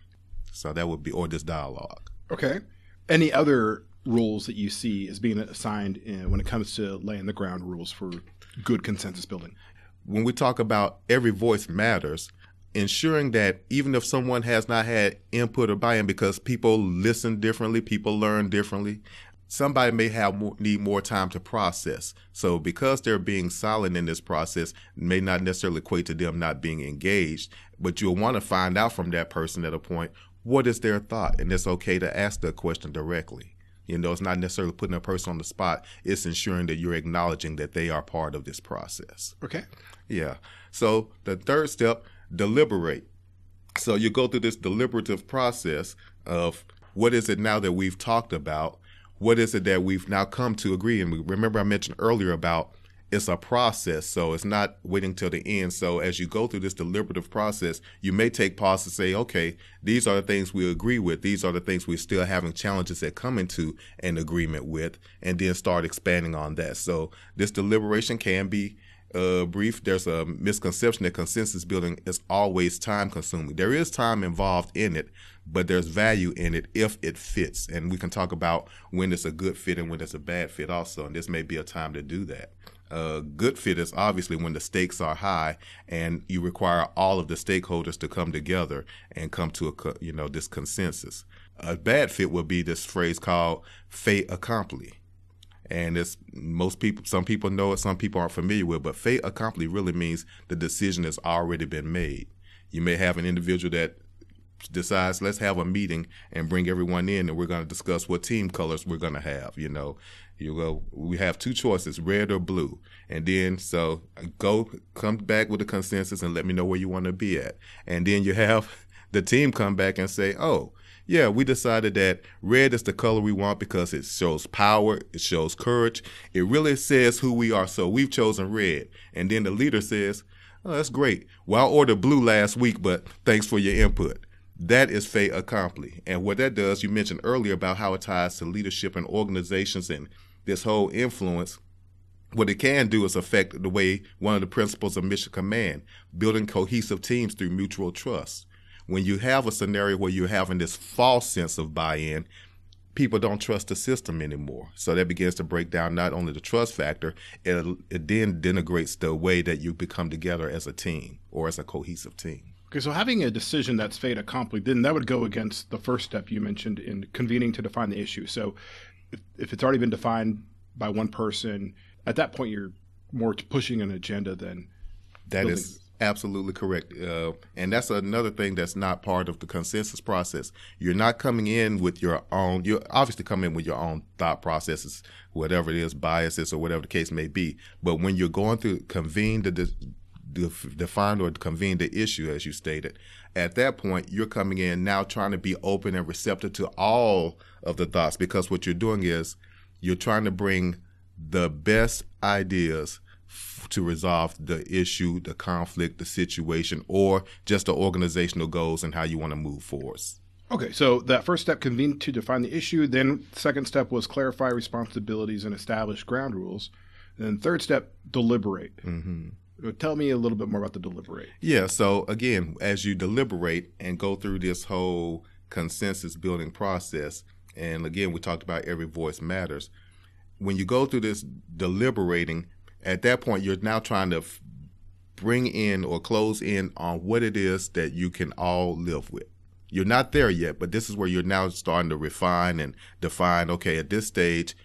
So 0.51 0.73
that 0.73 0.87
would 0.87 1.03
be, 1.03 1.11
or 1.11 1.27
this 1.27 1.43
dialogue. 1.43 2.09
Okay. 2.31 2.61
Any 3.07 3.31
other 3.31 3.83
roles 4.09 4.45
that 4.47 4.55
you 4.55 4.69
see 4.69 5.07
as 5.07 5.19
being 5.19 5.39
assigned 5.39 5.97
in, 5.97 6.29
when 6.31 6.39
it 6.39 6.45
comes 6.45 6.75
to 6.75 6.97
laying 6.97 7.25
the 7.25 7.33
ground 7.33 7.63
rules 7.63 7.91
for 7.91 8.11
good 8.63 8.83
consensus 8.83 9.25
building? 9.25 9.55
When 10.05 10.23
we 10.23 10.33
talk 10.33 10.59
about 10.59 10.99
every 11.07 11.31
voice 11.31 11.69
matters, 11.69 12.31
ensuring 12.73 13.31
that 13.31 13.61
even 13.69 13.95
if 13.95 14.05
someone 14.05 14.41
has 14.43 14.67
not 14.67 14.85
had 14.85 15.17
input 15.31 15.69
or 15.69 15.75
buy-in 15.75 16.05
because 16.05 16.39
people 16.39 16.79
listen 16.79 17.39
differently, 17.39 17.81
people 17.81 18.19
learn 18.19 18.49
differently, 18.49 19.01
somebody 19.47 19.91
may 19.91 20.09
have 20.09 20.35
more, 20.35 20.55
need 20.59 20.79
more 20.79 21.01
time 21.01 21.29
to 21.29 21.39
process. 21.39 22.13
So 22.31 22.59
because 22.59 23.01
they're 23.01 23.19
being 23.19 23.49
silent 23.49 23.97
in 23.97 24.05
this 24.05 24.21
process 24.21 24.73
may 24.95 25.19
not 25.19 25.41
necessarily 25.41 25.79
equate 25.79 26.05
to 26.07 26.13
them 26.13 26.39
not 26.39 26.61
being 26.61 26.81
engaged, 26.81 27.53
but 27.79 28.01
you'll 28.01 28.15
want 28.15 28.35
to 28.35 28.41
find 28.41 28.77
out 28.77 28.93
from 28.93 29.11
that 29.11 29.29
person 29.29 29.65
at 29.65 29.73
a 29.73 29.79
point 29.79 30.11
what 30.43 30.67
is 30.67 30.79
their 30.79 30.99
thought 30.99 31.39
and 31.39 31.51
it's 31.51 31.67
okay 31.67 31.99
to 31.99 32.17
ask 32.17 32.41
the 32.41 32.51
question 32.51 32.91
directly. 32.91 33.55
You 33.89 33.97
know, 33.97 34.11
it's 34.11 34.21
not 34.21 34.37
necessarily 34.37 34.71
putting 34.71 34.95
a 34.95 34.99
person 34.99 35.31
on 35.31 35.37
the 35.39 35.43
spot. 35.43 35.83
It's 36.03 36.25
ensuring 36.25 36.67
that 36.67 36.75
you're 36.75 36.93
acknowledging 36.93 37.55
that 37.55 37.73
they 37.73 37.89
are 37.89 38.03
part 38.03 38.35
of 38.35 38.43
this 38.43 38.59
process. 38.59 39.35
Okay. 39.43 39.63
Yeah. 40.07 40.35
So 40.71 41.09
the 41.23 41.35
third 41.35 41.71
step, 41.71 42.03
deliberate. 42.33 43.07
So 43.77 43.95
you 43.95 44.11
go 44.11 44.27
through 44.27 44.41
this 44.41 44.55
deliberative 44.55 45.27
process 45.27 45.95
of 46.27 46.65
what 46.93 47.15
is 47.15 47.29
it 47.29 47.39
now 47.39 47.59
that 47.59 47.71
we've 47.71 47.97
talked 47.97 48.31
about? 48.31 48.79
What 49.17 49.39
is 49.39 49.55
it 49.55 49.63
that 49.63 49.81
we've 49.83 50.07
now 50.07 50.23
come 50.23 50.53
to 50.55 50.73
agree? 50.73 51.01
And 51.01 51.27
remember, 51.27 51.59
I 51.59 51.63
mentioned 51.63 51.95
earlier 51.97 52.31
about 52.31 52.75
it's 53.11 53.27
a 53.27 53.37
process, 53.37 54.05
so 54.05 54.33
it's 54.33 54.45
not 54.45 54.77
waiting 54.83 55.15
till 55.15 55.29
the 55.29 55.41
end. 55.45 55.73
So 55.73 55.99
as 55.99 56.19
you 56.19 56.27
go 56.27 56.47
through 56.47 56.59
this 56.61 56.73
deliberative 56.73 57.29
process, 57.29 57.81
you 58.01 58.13
may 58.13 58.29
take 58.29 58.55
pause 58.55 58.83
to 58.83 58.89
say, 58.89 59.15
okay, 59.15 59.57
these 59.81 60.07
are 60.07 60.15
the 60.15 60.21
things 60.21 60.53
we 60.53 60.69
agree 60.69 60.99
with. 60.99 61.21
These 61.21 61.43
are 61.43 61.51
the 61.51 61.59
things 61.59 61.87
we're 61.87 61.97
still 61.97 62.25
having 62.25 62.53
challenges 62.53 62.99
that 62.99 63.15
come 63.15 63.39
into 63.39 63.75
an 63.99 64.17
agreement 64.17 64.65
with, 64.65 64.99
and 65.21 65.39
then 65.39 65.53
start 65.53 65.85
expanding 65.85 66.35
on 66.35 66.55
that. 66.55 66.77
So 66.77 67.11
this 67.35 67.51
deliberation 67.51 68.17
can 68.17 68.47
be 68.47 68.77
uh, 69.15 69.45
brief. 69.45 69.83
There's 69.83 70.07
a 70.07 70.25
misconception 70.25 71.03
that 71.03 71.13
consensus 71.13 71.65
building 71.65 71.99
is 72.05 72.19
always 72.29 72.77
time 72.77 73.09
consuming. 73.09 73.55
There 73.55 73.73
is 73.73 73.89
time 73.89 74.23
involved 74.23 74.75
in 74.77 74.95
it, 74.95 75.09
but 75.47 75.67
there's 75.67 75.87
value 75.87 76.31
in 76.37 76.53
it 76.53 76.67
if 76.73 76.97
it 77.01 77.17
fits. 77.17 77.67
And 77.67 77.89
we 77.89 77.97
can 77.97 78.09
talk 78.09 78.31
about 78.31 78.69
when 78.91 79.11
it's 79.11 79.25
a 79.25 79.31
good 79.31 79.57
fit 79.57 79.79
and 79.79 79.89
when 79.89 80.01
it's 80.01 80.13
a 80.13 80.19
bad 80.19 80.51
fit 80.51 80.69
also. 80.69 81.05
And 81.05 81.15
this 81.15 81.27
may 81.29 81.41
be 81.41 81.57
a 81.57 81.63
time 81.63 81.93
to 81.93 82.03
do 82.03 82.23
that. 82.25 82.53
A 82.91 83.21
good 83.21 83.59
fit 83.59 83.77
is 83.77 83.93
obviously 83.93 84.35
when 84.35 84.53
the 84.53 84.59
stakes 84.59 84.99
are 84.99 85.15
high 85.15 85.57
and 85.87 86.23
you 86.27 86.41
require 86.41 86.87
all 86.97 87.19
of 87.19 87.27
the 87.27 87.35
stakeholders 87.35 87.99
to 87.99 88.07
come 88.07 88.31
together 88.31 88.85
and 89.11 89.31
come 89.31 89.51
to 89.51 89.67
a 89.67 90.03
you 90.03 90.11
know 90.11 90.27
this 90.27 90.47
consensus. 90.47 91.25
A 91.59 91.75
bad 91.75 92.09
fit 92.11 92.31
would 92.31 92.47
be 92.47 92.61
this 92.61 92.85
phrase 92.85 93.19
called 93.19 93.63
fait 93.89 94.25
accompli. 94.29 94.93
And 95.69 95.97
it's 95.97 96.17
most 96.33 96.79
people, 96.79 97.05
some 97.05 97.25
people 97.25 97.51
know 97.51 97.73
it, 97.73 97.77
some 97.77 97.95
people 97.95 98.19
aren't 98.19 98.31
familiar 98.31 98.65
with, 98.65 98.81
but 98.81 98.95
fait 98.95 99.21
accompli 99.23 99.67
really 99.67 99.91
means 99.93 100.25
the 100.47 100.55
decision 100.55 101.03
has 101.03 101.19
already 101.19 101.65
been 101.65 101.91
made. 101.91 102.27
You 102.71 102.81
may 102.81 102.95
have 102.95 103.17
an 103.17 103.25
individual 103.25 103.71
that 103.71 103.97
decides 104.71 105.21
let's 105.21 105.37
have 105.37 105.57
a 105.57 105.65
meeting 105.65 106.05
and 106.31 106.49
bring 106.49 106.67
everyone 106.67 107.07
in 107.07 107.29
and 107.29 107.37
we're 107.37 107.45
going 107.45 107.61
to 107.61 107.67
discuss 107.67 108.09
what 108.09 108.23
team 108.23 108.49
colors 108.49 108.85
we're 108.85 108.97
going 108.97 109.13
to 109.13 109.19
have 109.19 109.57
you 109.57 109.69
know 109.69 109.97
you 110.37 110.55
go 110.55 110.83
we 110.91 111.17
have 111.17 111.39
two 111.39 111.53
choices 111.53 111.99
red 111.99 112.31
or 112.31 112.39
blue 112.39 112.79
and 113.09 113.25
then 113.25 113.57
so 113.57 114.01
go 114.37 114.69
come 114.93 115.17
back 115.17 115.49
with 115.49 115.61
a 115.61 115.65
consensus 115.65 116.21
and 116.21 116.33
let 116.33 116.45
me 116.45 116.53
know 116.53 116.65
where 116.65 116.79
you 116.79 116.89
want 116.89 117.05
to 117.05 117.13
be 117.13 117.37
at 117.37 117.57
and 117.87 118.05
then 118.05 118.23
you 118.23 118.33
have 118.33 118.85
the 119.11 119.21
team 119.21 119.51
come 119.51 119.75
back 119.75 119.97
and 119.97 120.09
say 120.09 120.35
oh 120.39 120.71
yeah, 121.09 121.27
we 121.27 121.43
decided 121.43 121.95
that 121.95 122.21
red 122.43 122.71
is 122.71 122.83
the 122.83 122.93
color 122.93 123.19
we 123.19 123.31
want 123.31 123.57
because 123.57 123.95
it 123.95 124.05
shows 124.05 124.45
power, 124.45 124.99
it 125.11 125.19
shows 125.19 125.55
courage, 125.55 126.03
it 126.33 126.45
really 126.45 126.75
says 126.75 127.17
who 127.17 127.33
we 127.33 127.51
are. 127.51 127.65
So 127.65 127.89
we've 127.89 128.11
chosen 128.11 128.51
red. 128.51 128.89
And 129.15 129.31
then 129.31 129.41
the 129.41 129.49
leader 129.49 129.81
says, 129.81 130.23
Oh, 130.63 130.73
that's 130.73 130.89
great. 130.89 131.25
Well, 131.47 131.65
I 131.65 131.67
ordered 131.67 132.01
blue 132.01 132.23
last 132.23 132.57
week, 132.57 132.79
but 132.79 133.07
thanks 133.25 133.47
for 133.47 133.57
your 133.57 133.73
input. 133.73 134.19
That 134.59 134.91
is 134.91 135.05
fait 135.05 135.29
accompli. 135.29 136.01
And 136.05 136.23
what 136.23 136.37
that 136.37 136.53
does, 136.53 136.83
you 136.83 136.89
mentioned 136.89 137.21
earlier 137.23 137.53
about 137.53 137.77
how 137.77 137.93
it 137.93 138.01
ties 138.01 138.37
to 138.37 138.45
leadership 138.45 138.97
and 138.97 139.05
organizations 139.07 139.89
and 139.89 140.09
this 140.45 140.63
whole 140.63 140.89
influence. 140.89 141.59
What 142.33 142.49
it 142.49 142.55
can 142.55 142.89
do 142.89 143.05
is 143.05 143.15
affect 143.15 143.63
the 143.63 143.69
way 143.69 144.03
one 144.19 144.35
of 144.35 144.41
the 144.41 144.47
principles 144.47 144.97
of 144.97 145.05
mission 145.05 145.31
command, 145.31 145.83
building 146.15 146.45
cohesive 146.45 147.01
teams 147.01 147.33
through 147.33 147.51
mutual 147.51 147.93
trust. 147.93 148.45
When 148.85 149.05
you 149.05 149.17
have 149.19 149.47
a 149.47 149.51
scenario 149.51 149.95
where 149.95 150.11
you're 150.11 150.27
having 150.27 150.57
this 150.57 150.75
false 150.75 151.29
sense 151.29 151.57
of 151.57 151.73
buy-in, 151.73 152.27
people 152.95 153.17
don't 153.17 153.39
trust 153.39 153.69
the 153.69 153.75
system 153.75 154.21
anymore. 154.21 154.69
So 154.75 154.93
that 154.93 155.07
begins 155.07 155.35
to 155.35 155.43
break 155.43 155.69
down 155.69 155.95
not 155.95 156.11
only 156.11 156.33
the 156.33 156.41
trust 156.41 156.73
factor, 156.73 157.15
it, 157.45 157.77
it 157.89 158.07
then 158.09 158.41
denigrates 158.41 158.99
the 158.99 159.15
way 159.15 159.41
that 159.41 159.61
you 159.61 159.73
become 159.73 160.09
together 160.09 160.49
as 160.49 160.67
a 160.67 160.73
team 160.73 161.19
or 161.31 161.47
as 161.47 161.57
a 161.57 161.63
cohesive 161.63 162.17
team. 162.17 162.48
Okay, 162.69 162.79
so 162.79 162.91
having 162.91 163.23
a 163.23 163.31
decision 163.31 163.77
that's 163.77 163.97
fait 163.97 164.19
accompli, 164.19 164.59
then 164.59 164.83
that 164.83 164.93
would 164.93 165.07
go 165.07 165.25
against 165.25 165.71
the 165.71 165.77
first 165.77 166.05
step 166.05 166.29
you 166.29 166.39
mentioned 166.39 166.77
in 166.77 167.07
convening 167.13 167.51
to 167.53 167.63
define 167.63 167.89
the 167.89 167.99
issue. 167.99 168.27
So 168.27 168.53
if, 169.11 169.19
if 169.39 169.53
it's 169.53 169.63
already 169.63 169.79
been 169.79 169.89
defined 169.89 170.43
by 170.77 170.89
one 170.89 171.07
person, 171.07 171.73
at 172.05 172.15
that 172.17 172.33
point 172.33 172.51
you're 172.51 172.71
more 173.11 173.33
pushing 173.33 173.81
an 173.81 173.89
agenda 173.89 174.35
than 174.35 174.67
that 175.29 175.41
building. 175.41 175.53
is 175.53 175.79
absolutely 175.99 176.53
correct. 176.53 176.93
Uh, 176.95 177.33
and 177.55 177.73
that's 177.73 177.89
another 177.89 178.29
thing 178.29 178.53
that's 178.53 178.75
not 178.75 179.01
part 179.01 179.29
of 179.29 179.39
the 179.39 179.47
consensus 179.47 179.99
process. 179.99 180.51
You're 180.77 180.93
not 180.93 181.17
coming 181.17 181.47
in 181.47 181.79
with 181.79 182.03
your 182.03 182.23
own, 182.31 182.65
you 182.65 182.81
obviously 182.91 183.25
come 183.25 183.43
in 183.43 183.55
with 183.55 183.65
your 183.65 183.77
own 183.77 184.03
thought 184.19 184.43
processes, 184.43 185.01
whatever 185.33 185.71
it 185.71 185.77
is, 185.77 185.95
biases 185.95 186.53
or 186.53 186.59
whatever 186.59 186.81
the 186.81 186.87
case 186.87 187.11
may 187.11 187.27
be. 187.27 187.57
But 187.81 187.95
when 187.95 188.15
you're 188.15 188.29
going 188.29 188.59
to 188.59 188.77
convene 188.87 189.41
the, 189.41 189.71
define 190.33 191.21
or 191.21 191.31
convene 191.31 191.77
the 191.77 191.93
issue, 191.95 192.29
as 192.29 192.45
you 192.45 192.51
stated. 192.51 192.97
At 193.35 193.55
that 193.55 193.77
point, 193.77 194.11
you're 194.11 194.25
coming 194.25 194.57
in 194.57 194.83
now 194.83 195.03
trying 195.03 195.31
to 195.31 195.37
be 195.37 195.55
open 195.63 195.95
and 195.95 196.07
receptive 196.07 196.53
to 196.53 196.67
all 196.77 197.39
of 197.63 197.77
the 197.77 197.85
thoughts 197.85 198.17
because 198.17 198.49
what 198.49 198.65
you're 198.65 198.73
doing 198.75 199.03
is 199.03 199.35
you're 199.81 199.95
trying 199.95 200.25
to 200.25 200.31
bring 200.31 200.77
the 201.17 201.49
best 201.49 202.03
ideas 202.23 202.99
f- 203.27 203.67
to 203.69 203.83
resolve 203.83 204.35
the 204.43 204.65
issue, 204.73 205.19
the 205.19 205.33
conflict, 205.33 205.99
the 205.99 206.05
situation, 206.05 206.83
or 206.87 207.23
just 207.45 207.67
the 207.67 207.73
organizational 207.73 208.47
goals 208.47 208.83
and 208.83 208.95
how 208.95 209.03
you 209.03 209.17
want 209.17 209.31
to 209.31 209.37
move 209.37 209.63
forward. 209.63 209.99
Okay, 210.51 210.71
so 210.71 210.99
that 211.01 211.23
first 211.23 211.43
step 211.43 211.59
convened 211.59 212.01
to 212.01 212.11
define 212.11 212.41
the 212.41 212.55
issue. 212.55 212.87
Then 212.87 213.25
second 213.33 213.65
step 213.65 213.91
was 213.91 214.07
clarify 214.07 214.49
responsibilities 214.49 215.45
and 215.45 215.53
establish 215.53 216.03
ground 216.03 216.33
rules. 216.33 216.71
And 217.17 217.27
then 217.27 217.37
third 217.37 217.61
step, 217.61 217.93
deliberate. 218.09 218.75
Mm-hmm. 218.77 219.29
Tell 219.79 219.95
me 219.95 220.09
a 220.09 220.17
little 220.17 220.37
bit 220.37 220.49
more 220.49 220.61
about 220.61 220.73
the 220.73 220.79
deliberate. 220.79 221.29
Yeah. 221.41 221.67
So 221.67 222.05
again, 222.07 222.55
as 222.61 222.85
you 222.85 222.95
deliberate 222.95 223.73
and 223.79 223.97
go 223.97 224.15
through 224.15 224.39
this 224.39 224.65
whole 224.65 225.25
consensus 225.49 226.15
building 226.15 226.51
process, 226.51 227.23
and 227.55 227.85
again, 227.85 228.11
we 228.11 228.19
talked 228.19 228.43
about 228.43 228.65
every 228.65 228.85
voice 228.85 229.21
matters. 229.21 229.69
When 230.37 230.55
you 230.55 230.65
go 230.65 230.85
through 230.85 231.01
this 231.01 231.21
deliberating, 231.55 232.47
at 232.83 233.01
that 233.01 233.21
point, 233.21 233.43
you're 233.43 233.57
now 233.57 233.79
trying 233.79 234.09
to 234.11 234.17
f- 234.17 234.39
bring 235.15 235.47
in 235.47 235.83
or 235.83 235.99
close 235.99 236.41
in 236.41 236.71
on 236.77 237.03
what 237.03 237.23
it 237.23 237.35
is 237.35 237.69
that 237.69 237.91
you 237.91 238.09
can 238.09 238.31
all 238.33 238.77
live 238.77 239.11
with. 239.11 239.27
You're 239.69 239.85
not 239.85 240.13
there 240.13 240.29
yet, 240.29 240.57
but 240.57 240.71
this 240.71 240.89
is 240.89 240.95
where 240.95 241.07
you're 241.07 241.21
now 241.21 241.49
starting 241.49 241.89
to 241.89 241.97
refine 241.97 242.59
and 242.59 242.75
define. 243.01 243.49
Okay, 243.49 243.77
at 243.77 243.89
this 243.89 244.07
stage, 244.07 244.55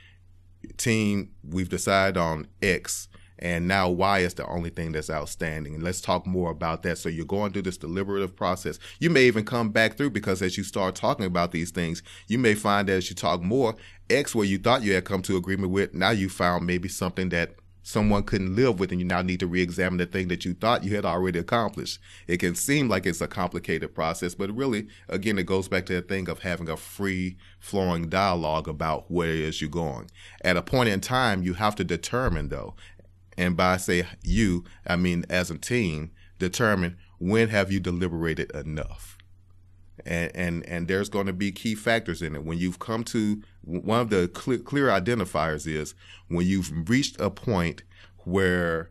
team, 0.77 1.33
we've 1.43 1.69
decided 1.69 2.17
on 2.17 2.47
X 2.63 3.09
and 3.45 3.69
now 3.69 3.91
Y 3.91 4.21
is 4.21 4.33
the 4.33 4.47
only 4.47 4.71
thing 4.71 4.93
that's 4.93 5.11
outstanding. 5.11 5.75
And 5.75 5.85
let's 5.85 6.01
talk 6.01 6.27
more 6.27 6.51
about 6.51 6.83
that. 6.83 6.97
So 6.97 7.11
you're 7.11 7.27
going 7.27 7.53
through 7.53 7.63
this 7.63 7.77
deliberative 7.77 8.35
process. 8.35 8.79
You 9.01 9.11
may 9.11 9.25
even 9.25 9.45
come 9.45 9.69
back 9.69 9.99
through 9.99 10.11
because 10.11 10.41
as 10.41 10.57
you 10.57 10.65
start 10.65 10.95
talking 10.95 11.27
about 11.27 11.53
these 11.53 11.71
things, 11.71 12.03
you 12.27 12.39
may 12.39 12.55
find 12.55 12.89
that 12.89 12.95
as 12.95 13.11
you 13.11 13.15
talk 13.15 13.43
more, 13.43 13.77
X 14.09 14.35
where 14.35 14.47
you 14.47 14.57
thought 14.57 14.83
you 14.83 14.95
had 14.95 15.05
come 15.05 15.21
to 15.23 15.37
agreement 15.37 15.73
with, 15.73 15.93
now 15.93 16.09
you 16.09 16.31
found 16.31 16.67
maybe 16.67 16.89
something 16.89 17.29
that 17.29 17.57
someone 17.85 18.23
couldn't 18.23 18.57
live 18.57 18.81
with 18.81 18.91
and 18.91 19.01
you 19.01 19.07
now 19.07 19.21
need 19.21 19.41
to 19.41 19.47
re-examine 19.47 19.99
the 19.99 20.07
thing 20.07 20.29
that 20.29 20.45
you 20.45 20.55
thought 20.55 20.83
you 20.83 20.97
had 20.97 21.05
already 21.05 21.39
accomplished. 21.39 21.99
It 22.27 22.39
can 22.39 22.55
seem 22.55 22.89
like 22.89 23.05
it's 23.05 23.21
a 23.21 23.29
complicated 23.29 23.95
process, 23.95 24.35
but 24.35 24.51
really, 24.57 24.89
again, 25.09 25.39
it 25.39 25.45
goes 25.45 25.69
back 25.69 25.85
to 25.87 25.93
the 25.93 26.01
thing 26.01 26.31
of 26.31 26.41
having 26.41 26.69
a 26.69 26.79
free 26.79 27.37
flowing 27.61 28.09
dialogue 28.09 28.69
about 28.69 29.11
where 29.11 29.29
it 29.29 29.41
is 29.41 29.61
you're 29.61 29.69
going. 29.69 30.11
At 30.43 30.57
a 30.57 30.63
point 30.63 30.89
in 30.89 31.01
time, 31.01 31.43
you 31.43 31.55
have 31.55 31.77
to 31.77 31.85
determine 31.85 32.49
though, 32.49 32.75
and 33.37 33.57
by 33.57 33.77
say 33.77 34.07
you, 34.23 34.65
I 34.87 34.97
mean 34.97 35.25
as 35.29 35.51
a 35.51 35.59
team, 35.59 36.11
determine 36.39 36.97
when 37.19 37.49
have 37.49 37.73
you 37.73 37.81
deliberated 37.81 38.51
enough. 38.53 39.17
And, 40.05 40.33
and 40.35 40.67
and 40.67 40.89
there's 40.89 41.09
going 41.09 41.27
to 41.27 41.33
be 41.33 41.53
key 41.53 41.75
factors 41.75 42.21
in 42.21 42.35
it. 42.35 42.45
When 42.45 42.59
you've 42.59 42.81
come 42.81 43.05
to 43.05 43.43
one 43.63 44.01
of 44.01 44.11
the 44.11 44.29
clear, 44.29 44.59
clear 44.59 44.89
identifiers 44.89 45.67
is 45.67 45.95
when 46.29 46.47
you've 46.47 46.89
reached 46.91 47.21
a 47.21 47.31
point 47.31 47.85
where, 48.25 48.91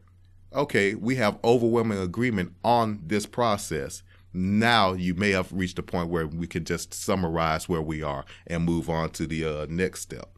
okay, 0.53 0.95
we 0.95 1.15
have 1.15 1.37
overwhelming 1.43 1.99
agreement 1.99 2.53
on 2.63 3.01
this 3.05 3.25
process. 3.25 4.01
Now 4.31 4.93
you 4.93 5.13
may 5.13 5.31
have 5.31 5.51
reached 5.51 5.77
a 5.77 5.83
point 5.83 6.09
where 6.09 6.25
we 6.25 6.47
can 6.47 6.63
just 6.63 6.93
summarize 6.93 7.69
where 7.69 7.81
we 7.81 8.01
are 8.01 8.25
and 8.47 8.63
move 8.63 8.89
on 8.89 9.09
to 9.11 9.27
the 9.27 9.45
uh, 9.45 9.65
next 9.69 10.01
step. 10.01 10.29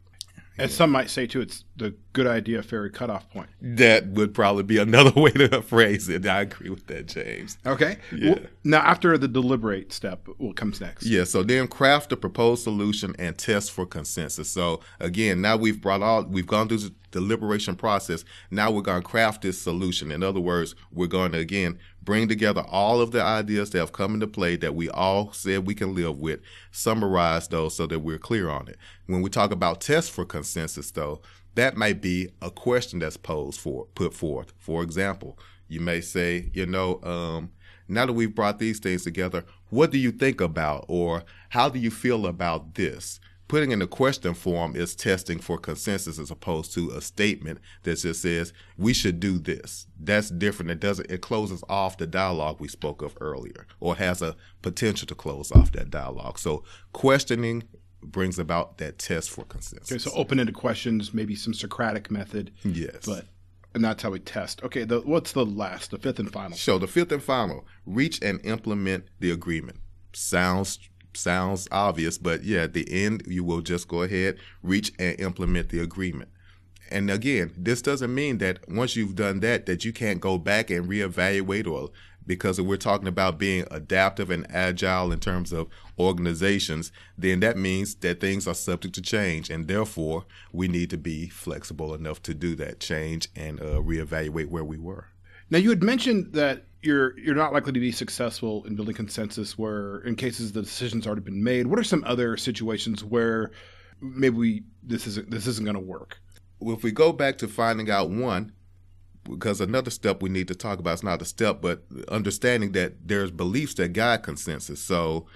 As 0.58 0.74
some 0.74 0.90
might 0.90 1.10
say 1.10 1.26
too, 1.26 1.40
it's 1.40 1.64
the 1.76 1.94
good 2.12 2.26
idea 2.26 2.62
fairy 2.62 2.90
cutoff 2.90 3.28
point. 3.30 3.48
That 3.60 4.08
would 4.08 4.34
probably 4.34 4.62
be 4.62 4.78
another 4.78 5.10
way 5.20 5.30
to 5.32 5.62
phrase 5.62 6.08
it. 6.08 6.26
I 6.26 6.42
agree 6.42 6.70
with 6.70 6.86
that, 6.86 7.06
James. 7.06 7.58
Okay. 7.66 7.98
Yeah. 8.14 8.30
Well, 8.30 8.40
now, 8.64 8.78
after 8.78 9.16
the 9.18 9.28
deliberate 9.28 9.92
step, 9.92 10.26
what 10.38 10.56
comes 10.56 10.80
next? 10.80 11.06
Yeah, 11.06 11.24
so 11.24 11.42
then 11.42 11.68
craft 11.68 12.12
a 12.12 12.16
proposed 12.16 12.64
solution 12.64 13.14
and 13.18 13.36
test 13.36 13.72
for 13.72 13.86
consensus. 13.86 14.50
So 14.50 14.80
again, 15.00 15.40
now 15.40 15.56
we've 15.56 15.80
brought 15.80 16.02
all 16.02 16.24
we've 16.24 16.46
gone 16.46 16.68
through 16.68 16.90
the 17.10 17.20
deliberation 17.20 17.76
process. 17.76 18.24
Now 18.50 18.70
we're 18.70 18.82
going 18.82 19.02
to 19.02 19.08
craft 19.08 19.42
this 19.42 19.60
solution. 19.60 20.10
In 20.10 20.22
other 20.22 20.40
words, 20.40 20.74
we're 20.92 21.06
going 21.06 21.32
to 21.32 21.38
again 21.38 21.78
bring 22.02 22.28
together 22.28 22.64
all 22.68 23.00
of 23.00 23.10
the 23.10 23.22
ideas 23.22 23.70
that 23.70 23.78
have 23.78 23.92
come 23.92 24.14
into 24.14 24.26
play 24.26 24.56
that 24.56 24.74
we 24.74 24.88
all 24.90 25.32
said 25.32 25.66
we 25.66 25.74
can 25.74 25.94
live 25.94 26.18
with, 26.18 26.40
summarize 26.70 27.48
those 27.48 27.76
so 27.76 27.86
that 27.86 28.00
we're 28.00 28.18
clear 28.18 28.48
on 28.48 28.68
it. 28.68 28.78
When 29.06 29.22
we 29.22 29.30
talk 29.30 29.50
about 29.50 29.80
tests 29.80 30.10
for 30.10 30.24
consensus 30.24 30.90
though, 30.90 31.20
that 31.54 31.76
might 31.76 32.00
be 32.00 32.28
a 32.42 32.50
question 32.50 32.98
that's 32.98 33.16
posed 33.16 33.60
for 33.60 33.86
put 33.94 34.14
forth. 34.14 34.52
For 34.58 34.82
example, 34.82 35.38
you 35.68 35.80
may 35.80 36.00
say, 36.00 36.50
you 36.52 36.66
know, 36.66 37.02
um, 37.02 37.50
now 37.88 38.06
that 38.06 38.12
we've 38.12 38.34
brought 38.34 38.58
these 38.58 38.78
things 38.78 39.04
together, 39.04 39.44
what 39.70 39.90
do 39.90 39.98
you 39.98 40.12
think 40.12 40.40
about 40.40 40.84
or 40.88 41.24
how 41.50 41.68
do 41.68 41.78
you 41.78 41.90
feel 41.90 42.26
about 42.26 42.74
this? 42.74 43.20
Putting 43.48 43.70
in 43.70 43.78
the 43.78 43.86
question 43.86 44.34
form 44.34 44.74
is 44.74 44.96
testing 44.96 45.38
for 45.38 45.56
consensus 45.56 46.18
as 46.18 46.30
opposed 46.30 46.74
to 46.74 46.90
a 46.90 47.00
statement 47.00 47.60
that 47.84 47.98
just 47.98 48.22
says 48.22 48.52
we 48.76 48.92
should 48.92 49.20
do 49.20 49.38
this. 49.38 49.86
That's 49.98 50.30
different. 50.30 50.72
It 50.72 50.80
doesn't 50.80 51.10
it 51.10 51.20
closes 51.20 51.62
off 51.68 51.96
the 51.96 52.06
dialogue 52.06 52.56
we 52.58 52.68
spoke 52.68 53.02
of 53.02 53.16
earlier 53.20 53.66
or 53.78 53.96
has 53.96 54.20
a 54.20 54.34
potential 54.62 55.06
to 55.06 55.14
close 55.14 55.52
off 55.52 55.70
that 55.72 55.90
dialogue. 55.90 56.38
So 56.38 56.64
questioning 56.92 57.62
brings 58.02 58.38
about 58.38 58.78
that 58.78 58.98
test 58.98 59.30
for 59.30 59.44
consensus. 59.44 59.92
Okay, 59.92 59.98
so 59.98 60.10
open-ended 60.16 60.54
questions, 60.54 61.14
maybe 61.14 61.34
some 61.34 61.54
Socratic 61.54 62.10
method. 62.10 62.52
Yes. 62.64 63.06
But 63.06 63.26
and 63.74 63.84
that's 63.84 64.02
how 64.02 64.10
we 64.10 64.20
test. 64.20 64.62
Okay, 64.64 64.84
the, 64.84 65.00
what's 65.00 65.32
the 65.32 65.44
last, 65.44 65.90
the 65.90 65.98
fifth 65.98 66.18
and 66.18 66.32
final? 66.32 66.56
So 66.56 66.78
the 66.78 66.86
fifth 66.86 67.12
and 67.12 67.22
final, 67.22 67.66
reach 67.84 68.22
and 68.22 68.44
implement 68.44 69.04
the 69.20 69.30
agreement. 69.30 69.80
Sounds 70.14 70.78
sounds 71.16 71.68
obvious, 71.70 72.18
but 72.18 72.44
yeah, 72.44 72.62
at 72.62 72.72
the 72.72 72.86
end 72.90 73.22
you 73.26 73.44
will 73.44 73.60
just 73.60 73.88
go 73.88 74.02
ahead, 74.02 74.38
reach 74.62 74.92
and 74.98 75.18
implement 75.20 75.70
the 75.70 75.80
agreement. 75.80 76.30
And 76.90 77.10
again, 77.10 77.52
this 77.56 77.82
doesn't 77.82 78.14
mean 78.14 78.38
that 78.38 78.68
once 78.68 78.94
you've 78.94 79.16
done 79.16 79.40
that 79.40 79.66
that 79.66 79.84
you 79.84 79.92
can't 79.92 80.20
go 80.20 80.38
back 80.38 80.70
and 80.70 80.88
reevaluate 80.88 81.66
or 81.66 81.90
because 82.26 82.60
we're 82.60 82.76
talking 82.76 83.08
about 83.08 83.38
being 83.38 83.64
adaptive 83.70 84.30
and 84.30 84.46
agile 84.50 85.12
in 85.12 85.20
terms 85.20 85.52
of 85.52 85.68
organizations, 85.98 86.90
then 87.16 87.40
that 87.40 87.56
means 87.56 87.94
that 87.96 88.20
things 88.20 88.48
are 88.48 88.54
subject 88.54 88.94
to 88.96 89.02
change, 89.02 89.48
and 89.48 89.68
therefore 89.68 90.24
we 90.52 90.68
need 90.68 90.90
to 90.90 90.98
be 90.98 91.28
flexible 91.28 91.94
enough 91.94 92.22
to 92.22 92.34
do 92.34 92.56
that 92.56 92.80
change 92.80 93.28
and 93.36 93.60
uh, 93.60 93.80
reevaluate 93.80 94.48
where 94.48 94.64
we 94.64 94.76
were. 94.76 95.06
Now, 95.48 95.58
you 95.58 95.70
had 95.70 95.82
mentioned 95.82 96.32
that 96.32 96.64
you're 96.86 97.18
you're 97.18 97.34
not 97.34 97.52
likely 97.52 97.72
to 97.72 97.80
be 97.80 97.92
successful 97.92 98.64
in 98.64 98.76
building 98.76 98.94
consensus 98.94 99.58
where, 99.58 99.98
in 99.98 100.16
cases 100.16 100.52
the 100.52 100.62
decision's 100.62 101.06
already 101.06 101.22
been 101.22 101.42
made. 101.42 101.66
What 101.66 101.78
are 101.78 101.84
some 101.84 102.04
other 102.06 102.36
situations 102.36 103.04
where 103.04 103.50
maybe 104.00 104.36
we, 104.36 104.62
this 104.82 105.06
isn't 105.06 105.30
this 105.30 105.46
isn't 105.46 105.64
going 105.64 105.74
to 105.74 105.80
work? 105.80 106.18
If 106.60 106.82
we 106.82 106.92
go 106.92 107.12
back 107.12 107.36
to 107.38 107.48
finding 107.48 107.90
out 107.90 108.08
one, 108.08 108.52
because 109.24 109.60
another 109.60 109.90
step 109.90 110.22
we 110.22 110.30
need 110.30 110.48
to 110.48 110.54
talk 110.54 110.78
about 110.78 110.94
is 110.94 111.02
not 111.02 111.20
a 111.20 111.24
step, 111.24 111.60
but 111.60 111.82
understanding 112.08 112.72
that 112.72 113.08
there's 113.08 113.30
beliefs 113.30 113.74
that 113.74 113.92
guide 113.92 114.22
consensus. 114.22 114.80
So, 114.80 115.26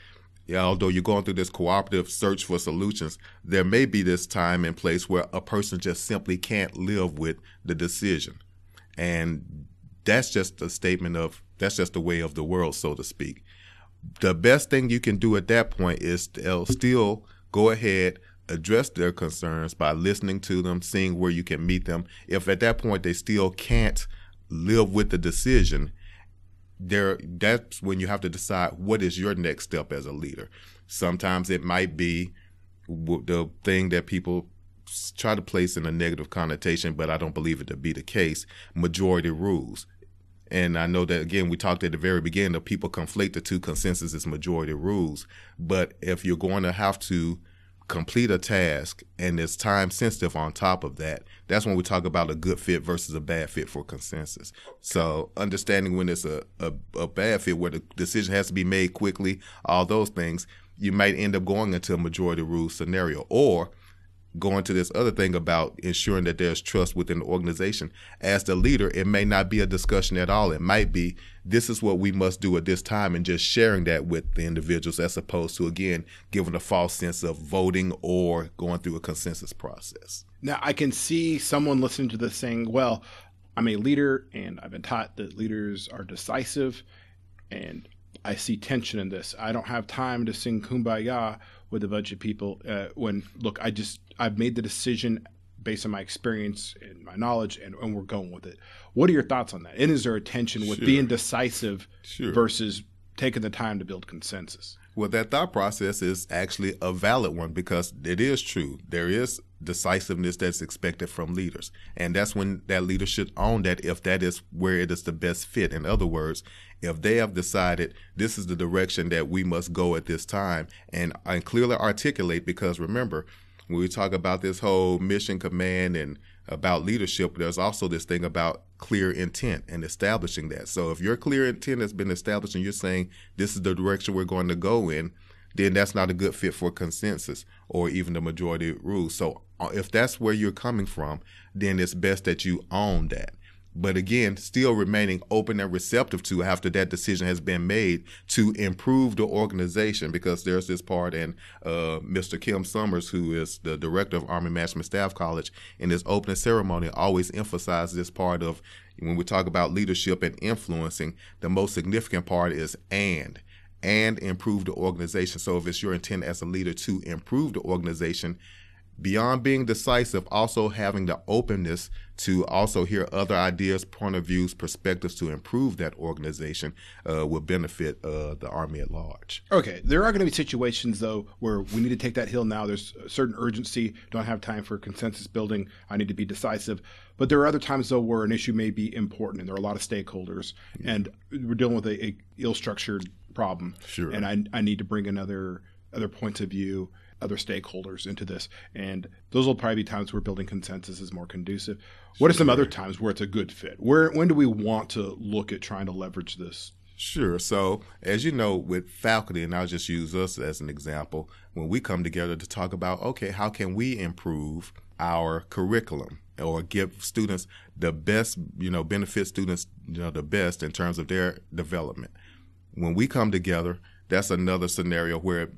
yeah, 0.47 0.61
although 0.61 0.89
you're 0.89 1.03
going 1.03 1.25
through 1.25 1.35
this 1.35 1.51
cooperative 1.51 2.11
search 2.11 2.45
for 2.45 2.59
solutions, 2.59 3.19
there 3.45 3.65
may 3.65 3.85
be 3.85 4.03
this 4.03 4.27
time 4.27 4.65
and 4.65 4.77
place 4.77 5.09
where 5.09 5.27
a 5.33 5.41
person 5.41 5.79
just 5.79 6.07
simply 6.07 6.39
can't 6.39 6.77
live 6.77 7.19
with 7.19 7.37
the 7.65 7.75
decision. 7.75 8.39
And 8.97 9.67
that's 10.05 10.31
just 10.31 10.63
a 10.63 10.71
statement 10.71 11.17
of 11.17 11.43
that's 11.59 11.77
just 11.77 11.93
the 11.93 12.01
way 12.01 12.21
of 12.21 12.35
the 12.35 12.45
world, 12.45 12.75
so 12.75 12.95
to 12.95 13.05
speak. 13.05 13.45
The 14.21 14.35
best 14.35 14.71
thing 14.71 14.89
you 14.89 15.01
can 15.01 15.19
do 15.19 15.37
at 15.37 15.49
that 15.49 15.71
point 15.71 16.03
is 16.03 16.29
to 16.29 16.61
uh, 16.61 16.65
still 16.65 17.27
go 17.53 17.71
ahead, 17.71 18.19
address 18.49 18.89
their 18.89 19.13
concerns 19.13 19.75
by 19.75 19.93
listening 19.93 20.41
to 20.41 20.63
them, 20.63 20.81
seeing 20.81 21.19
where 21.19 21.31
you 21.31 21.45
can 21.45 21.67
meet 21.67 21.85
them. 21.85 22.07
If 22.27 22.49
at 22.49 22.61
that 22.61 22.79
point 22.79 23.03
they 23.03 23.13
still 23.13 23.51
can't 23.51 24.07
live 24.49 24.93
with 24.93 25.11
the 25.11 25.19
decision, 25.19 25.93
there 26.79 27.19
that's 27.23 27.83
when 27.83 28.01
you 28.01 28.07
have 28.07 28.23
to 28.23 28.31
decide 28.31 28.73
what 28.79 29.03
is 29.03 29.19
your 29.19 29.35
next 29.35 29.65
step 29.65 29.93
as 29.93 30.07
a 30.07 30.13
leader. 30.13 30.49
Sometimes 30.87 31.51
it 31.51 31.63
might 31.63 31.97
be 31.97 32.33
the 32.89 33.51
thing 33.63 33.91
that 33.91 34.07
people 34.07 34.49
try 35.17 35.35
to 35.35 35.43
place 35.43 35.77
in 35.77 35.87
a 35.87 35.93
negative 35.93 36.31
connotation, 36.31 36.95
but 36.95 37.11
I 37.11 37.17
don't 37.17 37.35
believe 37.35 37.61
it 37.61 37.67
to 37.69 37.77
be 37.77 37.93
the 37.93 38.03
case. 38.03 38.47
Majority 38.75 39.31
rules. 39.31 39.87
And 40.51 40.79
I 40.79 40.87
know 40.87 41.05
that 41.05 41.21
again, 41.21 41.49
we 41.49 41.57
talked 41.57 41.85
at 41.85 41.93
the 41.93 41.99
very 41.99 42.21
beginning 42.21 42.53
that 42.53 42.65
people 42.65 42.91
conflate 42.91 43.35
the 43.35 43.41
two 43.41 43.61
consensus 43.61 44.15
as 44.15 44.27
majority 44.27 44.73
rules. 44.73 45.27
But 45.59 45.95
if 46.01 46.25
you're 46.25 46.37
going 46.37 46.65
to 46.65 46.73
have 46.73 46.99
to 47.01 47.39
complete 47.87 48.31
a 48.31 48.39
task 48.39 49.03
and 49.19 49.41
it's 49.41 49.57
time 49.57 49.91
sensitive 49.91 50.37
on 50.37 50.53
top 50.53 50.85
of 50.85 50.97
that, 50.97 51.23
that's 51.49 51.67
when 51.67 51.77
we 51.77 51.83
talk 51.83 52.05
about 52.05 52.31
a 52.31 52.35
good 52.35 52.59
fit 52.59 52.83
versus 52.83 53.15
a 53.15 53.21
bad 53.21 53.51
fit 53.51 53.69
for 53.69 53.85
consensus. 53.85 54.53
So 54.81 55.31
understanding 55.37 55.97
when 55.97 56.09
it's 56.09 56.25
a, 56.25 56.43
a, 56.59 56.73
a 56.97 57.07
bad 57.07 57.43
fit 57.43 57.59
where 57.59 57.71
the 57.71 57.83
decision 57.97 58.35
has 58.35 58.49
to 58.49 58.53
be 58.53 58.65
made 58.65 58.95
quickly, 58.95 59.41
all 59.65 59.85
those 59.87 60.09
things, 60.09 60.47
you 60.79 60.93
might 60.93 61.15
end 61.15 61.37
up 61.37 61.45
going 61.45 61.75
into 61.75 61.95
a 61.95 61.99
majority 61.99 62.43
rule 62.43 62.71
scenario. 62.71 63.27
Or 63.29 63.71
going 64.39 64.63
to 64.65 64.73
this 64.73 64.93
other 64.95 65.11
thing 65.11 65.35
about 65.35 65.79
ensuring 65.83 66.25
that 66.25 66.39
there's 66.39 66.61
trust 66.61 66.95
within 66.95 67.19
the 67.19 67.25
organization. 67.25 67.93
As 68.21 68.45
the 68.45 68.55
leader, 68.55 68.91
it 68.95 69.07
may 69.07 69.25
not 69.25 69.49
be 69.49 69.61
a 69.61 69.67
discussion 69.67 70.17
at 70.17 70.31
all. 70.31 70.53
It 70.53 70.61
might 70.61 70.93
be 70.93 71.17
this 71.45 71.69
is 71.69 71.83
what 71.83 71.99
we 71.99 72.13
must 72.13 72.41
do 72.41 72.57
at 72.57 72.65
this 72.65 72.83
time 72.83 73.15
and 73.17 73.27
just 73.27 73.45
sharing 73.45 73.85
that 73.85 74.07
with 74.07 74.35
the 74.35 74.45
individuals 74.45 75.01
as 75.01 75.17
opposed 75.17 75.57
to, 75.57 75.67
again, 75.67 76.05
giving 76.31 76.55
a 76.55 76.61
false 76.61 76.95
sense 76.95 77.23
of 77.23 77.39
voting 77.39 77.93
or 78.03 78.51
going 78.57 78.79
through 78.79 78.97
a 78.97 79.01
consensus 79.01 79.53
process. 79.53 80.25
Now, 80.43 80.59
I 80.63 80.73
can 80.73 80.93
see 80.93 81.39
someone 81.39 81.81
listening 81.81 82.11
to 82.11 82.17
this 82.17 82.37
saying, 82.37 82.71
well, 82.71 83.03
I'm 83.57 83.69
a 83.69 83.77
leader 83.77 84.27
and 84.33 84.61
I've 84.63 84.71
been 84.71 84.83
taught 84.83 85.17
that 85.17 85.37
leaders 85.37 85.89
are 85.89 86.05
decisive 86.05 86.83
and 87.51 87.89
I 88.25 88.37
see 88.37 88.57
tension 88.57 89.01
in 89.01 89.09
this. 89.09 89.35
I 89.39 89.53
don't 89.53 89.67
have 89.67 89.87
time 89.87 90.27
to 90.27 90.35
sing 90.35 90.61
kumbaya 90.61 91.39
with 91.71 91.85
a 91.85 91.89
bunch 91.89 92.13
of 92.13 92.19
people 92.19 92.61
uh, 92.69 92.87
when 92.95 93.23
look 93.41 93.59
i 93.63 93.71
just 93.71 94.01
i've 94.19 94.39
made 94.39 94.55
the 94.55 94.63
decision 94.63 95.27
based 95.63 95.85
on 95.85 95.91
my 95.93 96.01
experience 96.01 96.75
and 96.81 97.03
my 97.05 97.15
knowledge 97.17 97.59
and, 97.59 97.75
and 97.77 97.95
we're 97.95 98.03
going 98.03 98.31
with 98.31 98.47
it 98.47 98.59
what 98.95 99.09
are 99.11 99.13
your 99.13 99.23
thoughts 99.23 99.53
on 99.55 99.63
that 99.63 99.75
and 99.77 99.91
is 99.91 100.05
there 100.05 100.15
a 100.17 100.21
tension 100.21 100.63
with 100.69 100.79
Sure. 100.79 100.87
being 100.87 101.07
decisive 101.07 101.87
Sure. 102.03 102.33
versus 102.33 102.83
taking 103.17 103.43
the 103.43 103.51
time 103.51 103.79
to 103.79 103.85
build 103.85 104.07
consensus 104.07 104.79
Well, 104.97 105.09
that 105.11 105.31
thought 105.31 105.53
process 105.53 106.03
is 106.03 106.27
actually 106.31 106.75
a 106.83 106.93
valid 106.93 107.37
one 107.37 107.53
because 107.53 107.93
it 108.05 108.21
is 108.21 108.43
true. 108.43 108.79
There 108.89 109.09
is 109.09 109.41
decisiveness 109.63 110.37
that's 110.37 110.63
expected 110.63 111.09
from 111.09 111.35
leaders. 111.35 111.71
And 111.97 112.15
that's 112.15 112.35
when 112.35 112.63
that 112.67 112.85
leader 112.85 113.07
should 113.07 113.31
own 113.37 113.63
that 113.63 113.85
if 113.85 114.03
that 114.03 114.23
is 114.23 114.43
where 114.51 114.79
it 114.79 114.91
is 114.91 115.05
the 115.05 115.13
best 115.13 115.47
fit. 115.47 115.73
In 115.73 115.87
other 115.87 116.07
words, 116.07 116.43
if 116.83 117.03
they 117.03 117.17
have 117.17 117.35
decided 117.35 117.95
this 118.17 118.39
is 118.39 118.47
the 118.47 118.57
direction 118.57 119.11
that 119.11 119.29
we 119.29 119.45
must 119.45 119.73
go 119.73 119.95
at 119.95 120.07
this 120.07 120.27
time 120.27 120.67
and, 120.93 121.13
and 121.25 121.45
clearly 121.45 121.77
articulate, 121.77 122.45
because 122.45 122.81
remember, 122.81 123.27
when 123.69 123.79
we 123.79 123.89
talk 123.89 124.13
about 124.13 124.43
this 124.43 124.59
whole 124.59 124.99
mission 124.99 125.39
command 125.39 125.97
and 125.97 126.19
about 126.49 126.85
leadership, 126.85 127.37
there's 127.37 127.59
also 127.59 127.89
this 127.89 128.05
thing 128.05 128.25
about 128.25 128.63
clear 128.79 129.11
intent 129.11 129.65
and 129.69 129.85
establishing 129.85 130.49
that. 130.49 130.69
So 130.69 130.91
if 130.91 131.01
your 131.01 131.17
clear 131.17 131.47
intent 131.47 131.81
has 131.81 131.93
been 131.93 132.11
established 132.11 132.55
and 132.55 132.65
you're 132.65 132.73
saying 132.73 133.11
this 133.37 133.55
is 133.55 133.63
the 133.63 133.75
direction 133.75 134.15
we're 134.15 134.25
going 134.25 134.49
to 134.49 134.57
go 134.57 134.91
in, 134.91 135.13
then 135.55 135.75
that's 135.75 135.95
not 135.95 136.11
a 136.11 136.15
good 136.15 136.35
fit 136.35 136.55
for 136.55 136.71
consensus 136.71 137.45
or 137.69 137.89
even 137.89 138.15
the 138.15 138.21
majority 138.21 138.73
rule. 138.73 139.11
So 139.11 139.43
uh, 139.59 139.71
if 139.75 139.91
that's 139.91 140.21
where 140.21 140.35
you're 140.35 140.53
coming 140.53 140.87
from, 140.87 141.21
then 141.55 141.79
it's 141.79 141.95
best 141.95 142.25
that 142.25 142.45
you 142.45 142.65
own 142.71 143.09
that 143.09 143.35
but 143.75 143.97
again, 143.97 144.37
still 144.37 144.73
remaining 144.73 145.23
open 145.31 145.61
and 145.61 145.73
receptive 145.73 146.23
to 146.25 146.43
after 146.43 146.69
that 146.71 146.91
decision 146.91 147.27
has 147.27 147.41
been 147.41 147.67
made 147.67 148.05
to 148.29 148.53
improve 148.53 149.17
the 149.17 149.25
organization. 149.25 150.11
Because 150.11 150.45
there's 150.45 150.67
this 150.67 150.83
part, 150.83 151.15
and 151.15 151.35
uh, 151.65 152.01
Mr. 152.01 152.41
Kim 152.41 152.65
Summers, 152.65 153.09
who 153.09 153.35
is 153.41 153.59
the 153.59 153.77
director 153.77 154.17
of 154.17 154.29
Army 154.29 154.51
Management 154.51 154.87
Staff 154.87 155.15
College, 155.15 155.53
in 155.79 155.91
his 155.91 156.03
opening 156.07 156.37
ceremony, 156.37 156.89
always 156.91 157.31
emphasizes 157.33 157.95
this 157.95 158.11
part 158.11 158.43
of 158.43 158.61
when 158.99 159.17
we 159.17 159.25
talk 159.25 159.47
about 159.47 159.73
leadership 159.73 160.23
and 160.23 160.39
influencing, 160.43 161.15
the 161.41 161.49
most 161.49 161.75
significant 161.75 162.27
part 162.27 162.53
is 162.53 162.77
and 162.91 163.41
and 163.83 164.19
improve 164.19 164.67
the 164.67 164.73
organization. 164.73 165.39
So 165.39 165.57
if 165.57 165.67
it's 165.67 165.83
your 165.83 165.95
intent 165.95 166.23
as 166.23 166.43
a 166.43 166.45
leader 166.45 166.75
to 166.75 167.01
improve 167.07 167.55
the 167.55 167.61
organization, 167.61 168.39
beyond 169.01 169.43
being 169.43 169.65
decisive, 169.65 170.27
also 170.31 170.69
having 170.69 171.07
the 171.07 171.21
openness 171.27 171.91
to 172.19 172.45
also 172.47 172.85
hear 172.85 173.09
other 173.13 173.35
ideas, 173.35 173.85
point 173.85 174.15
of 174.15 174.27
views, 174.27 174.53
perspectives 174.53 175.15
to 175.15 175.31
improve 175.31 175.79
that 175.79 175.95
organization 175.95 176.75
uh, 177.09 177.27
will 177.27 177.41
benefit 177.41 177.99
uh, 178.05 178.35
the 178.35 178.49
Army 178.51 178.81
at 178.81 178.91
large. 178.91 179.43
Okay, 179.51 179.81
there 179.85 180.05
are 180.05 180.13
going 180.13 180.19
to 180.21 180.27
be 180.27 180.31
situations 180.31 181.01
though 181.01 181.27
where 181.39 181.63
we 181.63 181.81
need 181.81 181.89
to 181.89 181.97
take 181.97 182.15
that 182.15 182.29
hill 182.29 182.45
now. 182.45 182.67
There's 182.67 182.95
a 183.03 183.09
certain 183.09 183.35
urgency. 183.39 183.95
Don't 184.11 184.27
have 184.27 184.43
time 184.43 184.63
for 184.63 184.77
consensus 184.77 185.27
building. 185.27 185.69
I 185.89 185.97
need 185.97 186.09
to 186.09 186.15
be 186.15 186.27
decisive. 186.27 186.83
But 187.17 187.31
there 187.31 187.41
are 187.41 187.47
other 187.47 187.59
times 187.59 187.89
though 187.89 188.01
where 188.01 188.25
an 188.25 188.33
issue 188.33 188.53
may 188.53 188.71
be 188.71 188.95
important 188.95 189.41
and 189.41 189.49
there 189.49 189.55
are 189.55 189.59
a 189.59 189.63
lot 189.63 189.77
of 189.77 189.83
stakeholders, 189.83 190.53
and 190.85 191.09
we're 191.31 191.55
dealing 191.55 191.77
with 191.77 191.87
a, 191.87 192.05
a 192.05 192.17
ill-structured 192.37 193.09
problem. 193.33 193.75
Sure. 193.87 194.11
And 194.11 194.27
I, 194.27 194.59
I 194.59 194.61
need 194.61 194.79
to 194.79 194.85
bring 194.85 195.07
another 195.07 195.63
other 195.93 196.09
points 196.09 196.41
of 196.41 196.51
view 196.51 196.91
other 197.21 197.37
stakeholders 197.37 198.07
into 198.07 198.25
this. 198.25 198.49
And 198.75 199.09
those 199.31 199.47
will 199.47 199.55
probably 199.55 199.77
be 199.77 199.85
times 199.85 200.13
where 200.13 200.21
building 200.21 200.47
consensus 200.47 201.01
is 201.01 201.13
more 201.13 201.27
conducive. 201.27 201.79
What 202.19 202.31
are 202.31 202.35
some 202.35 202.51
other 202.51 202.67
times 202.67 203.01
where 203.01 203.11
it's 203.11 203.21
a 203.21 203.27
good 203.27 203.53
fit? 203.53 203.77
Where 203.79 204.11
when 204.11 204.29
do 204.29 204.35
we 204.35 204.47
want 204.47 204.91
to 204.91 205.17
look 205.21 205.53
at 205.53 205.61
trying 205.61 205.87
to 205.87 205.93
leverage 205.93 206.37
this? 206.37 206.73
Sure. 206.97 207.39
So, 207.39 207.81
as 208.03 208.27
you 208.27 208.33
know, 208.33 208.57
with 208.57 208.91
faculty, 208.91 209.43
and 209.43 209.55
I'll 209.55 209.67
just 209.67 209.89
use 209.89 210.15
us 210.15 210.39
as 210.39 210.61
an 210.61 210.69
example, 210.69 211.31
when 211.55 211.69
we 211.69 211.81
come 211.81 212.05
together 212.05 212.37
to 212.37 212.47
talk 212.47 212.75
about, 212.75 213.01
okay, 213.01 213.31
how 213.31 213.49
can 213.49 213.75
we 213.75 213.99
improve 213.99 214.73
our 214.99 215.41
curriculum 215.49 216.19
or 216.39 216.63
give 216.63 217.03
students 217.03 217.47
the 217.77 217.93
best, 217.93 218.39
you 218.59 218.71
know, 218.71 218.85
benefit 218.85 219.27
students, 219.27 219.67
you 219.87 220.01
know, 220.01 220.11
the 220.11 220.23
best 220.23 220.63
in 220.63 220.73
terms 220.73 220.99
of 220.99 221.09
their 221.09 221.39
development. 221.55 222.13
When 222.75 222.95
we 222.95 223.07
come 223.07 223.31
together, 223.31 223.79
that's 224.11 224.31
another 224.31 224.69
scenario 224.69 225.19
where 225.19 225.51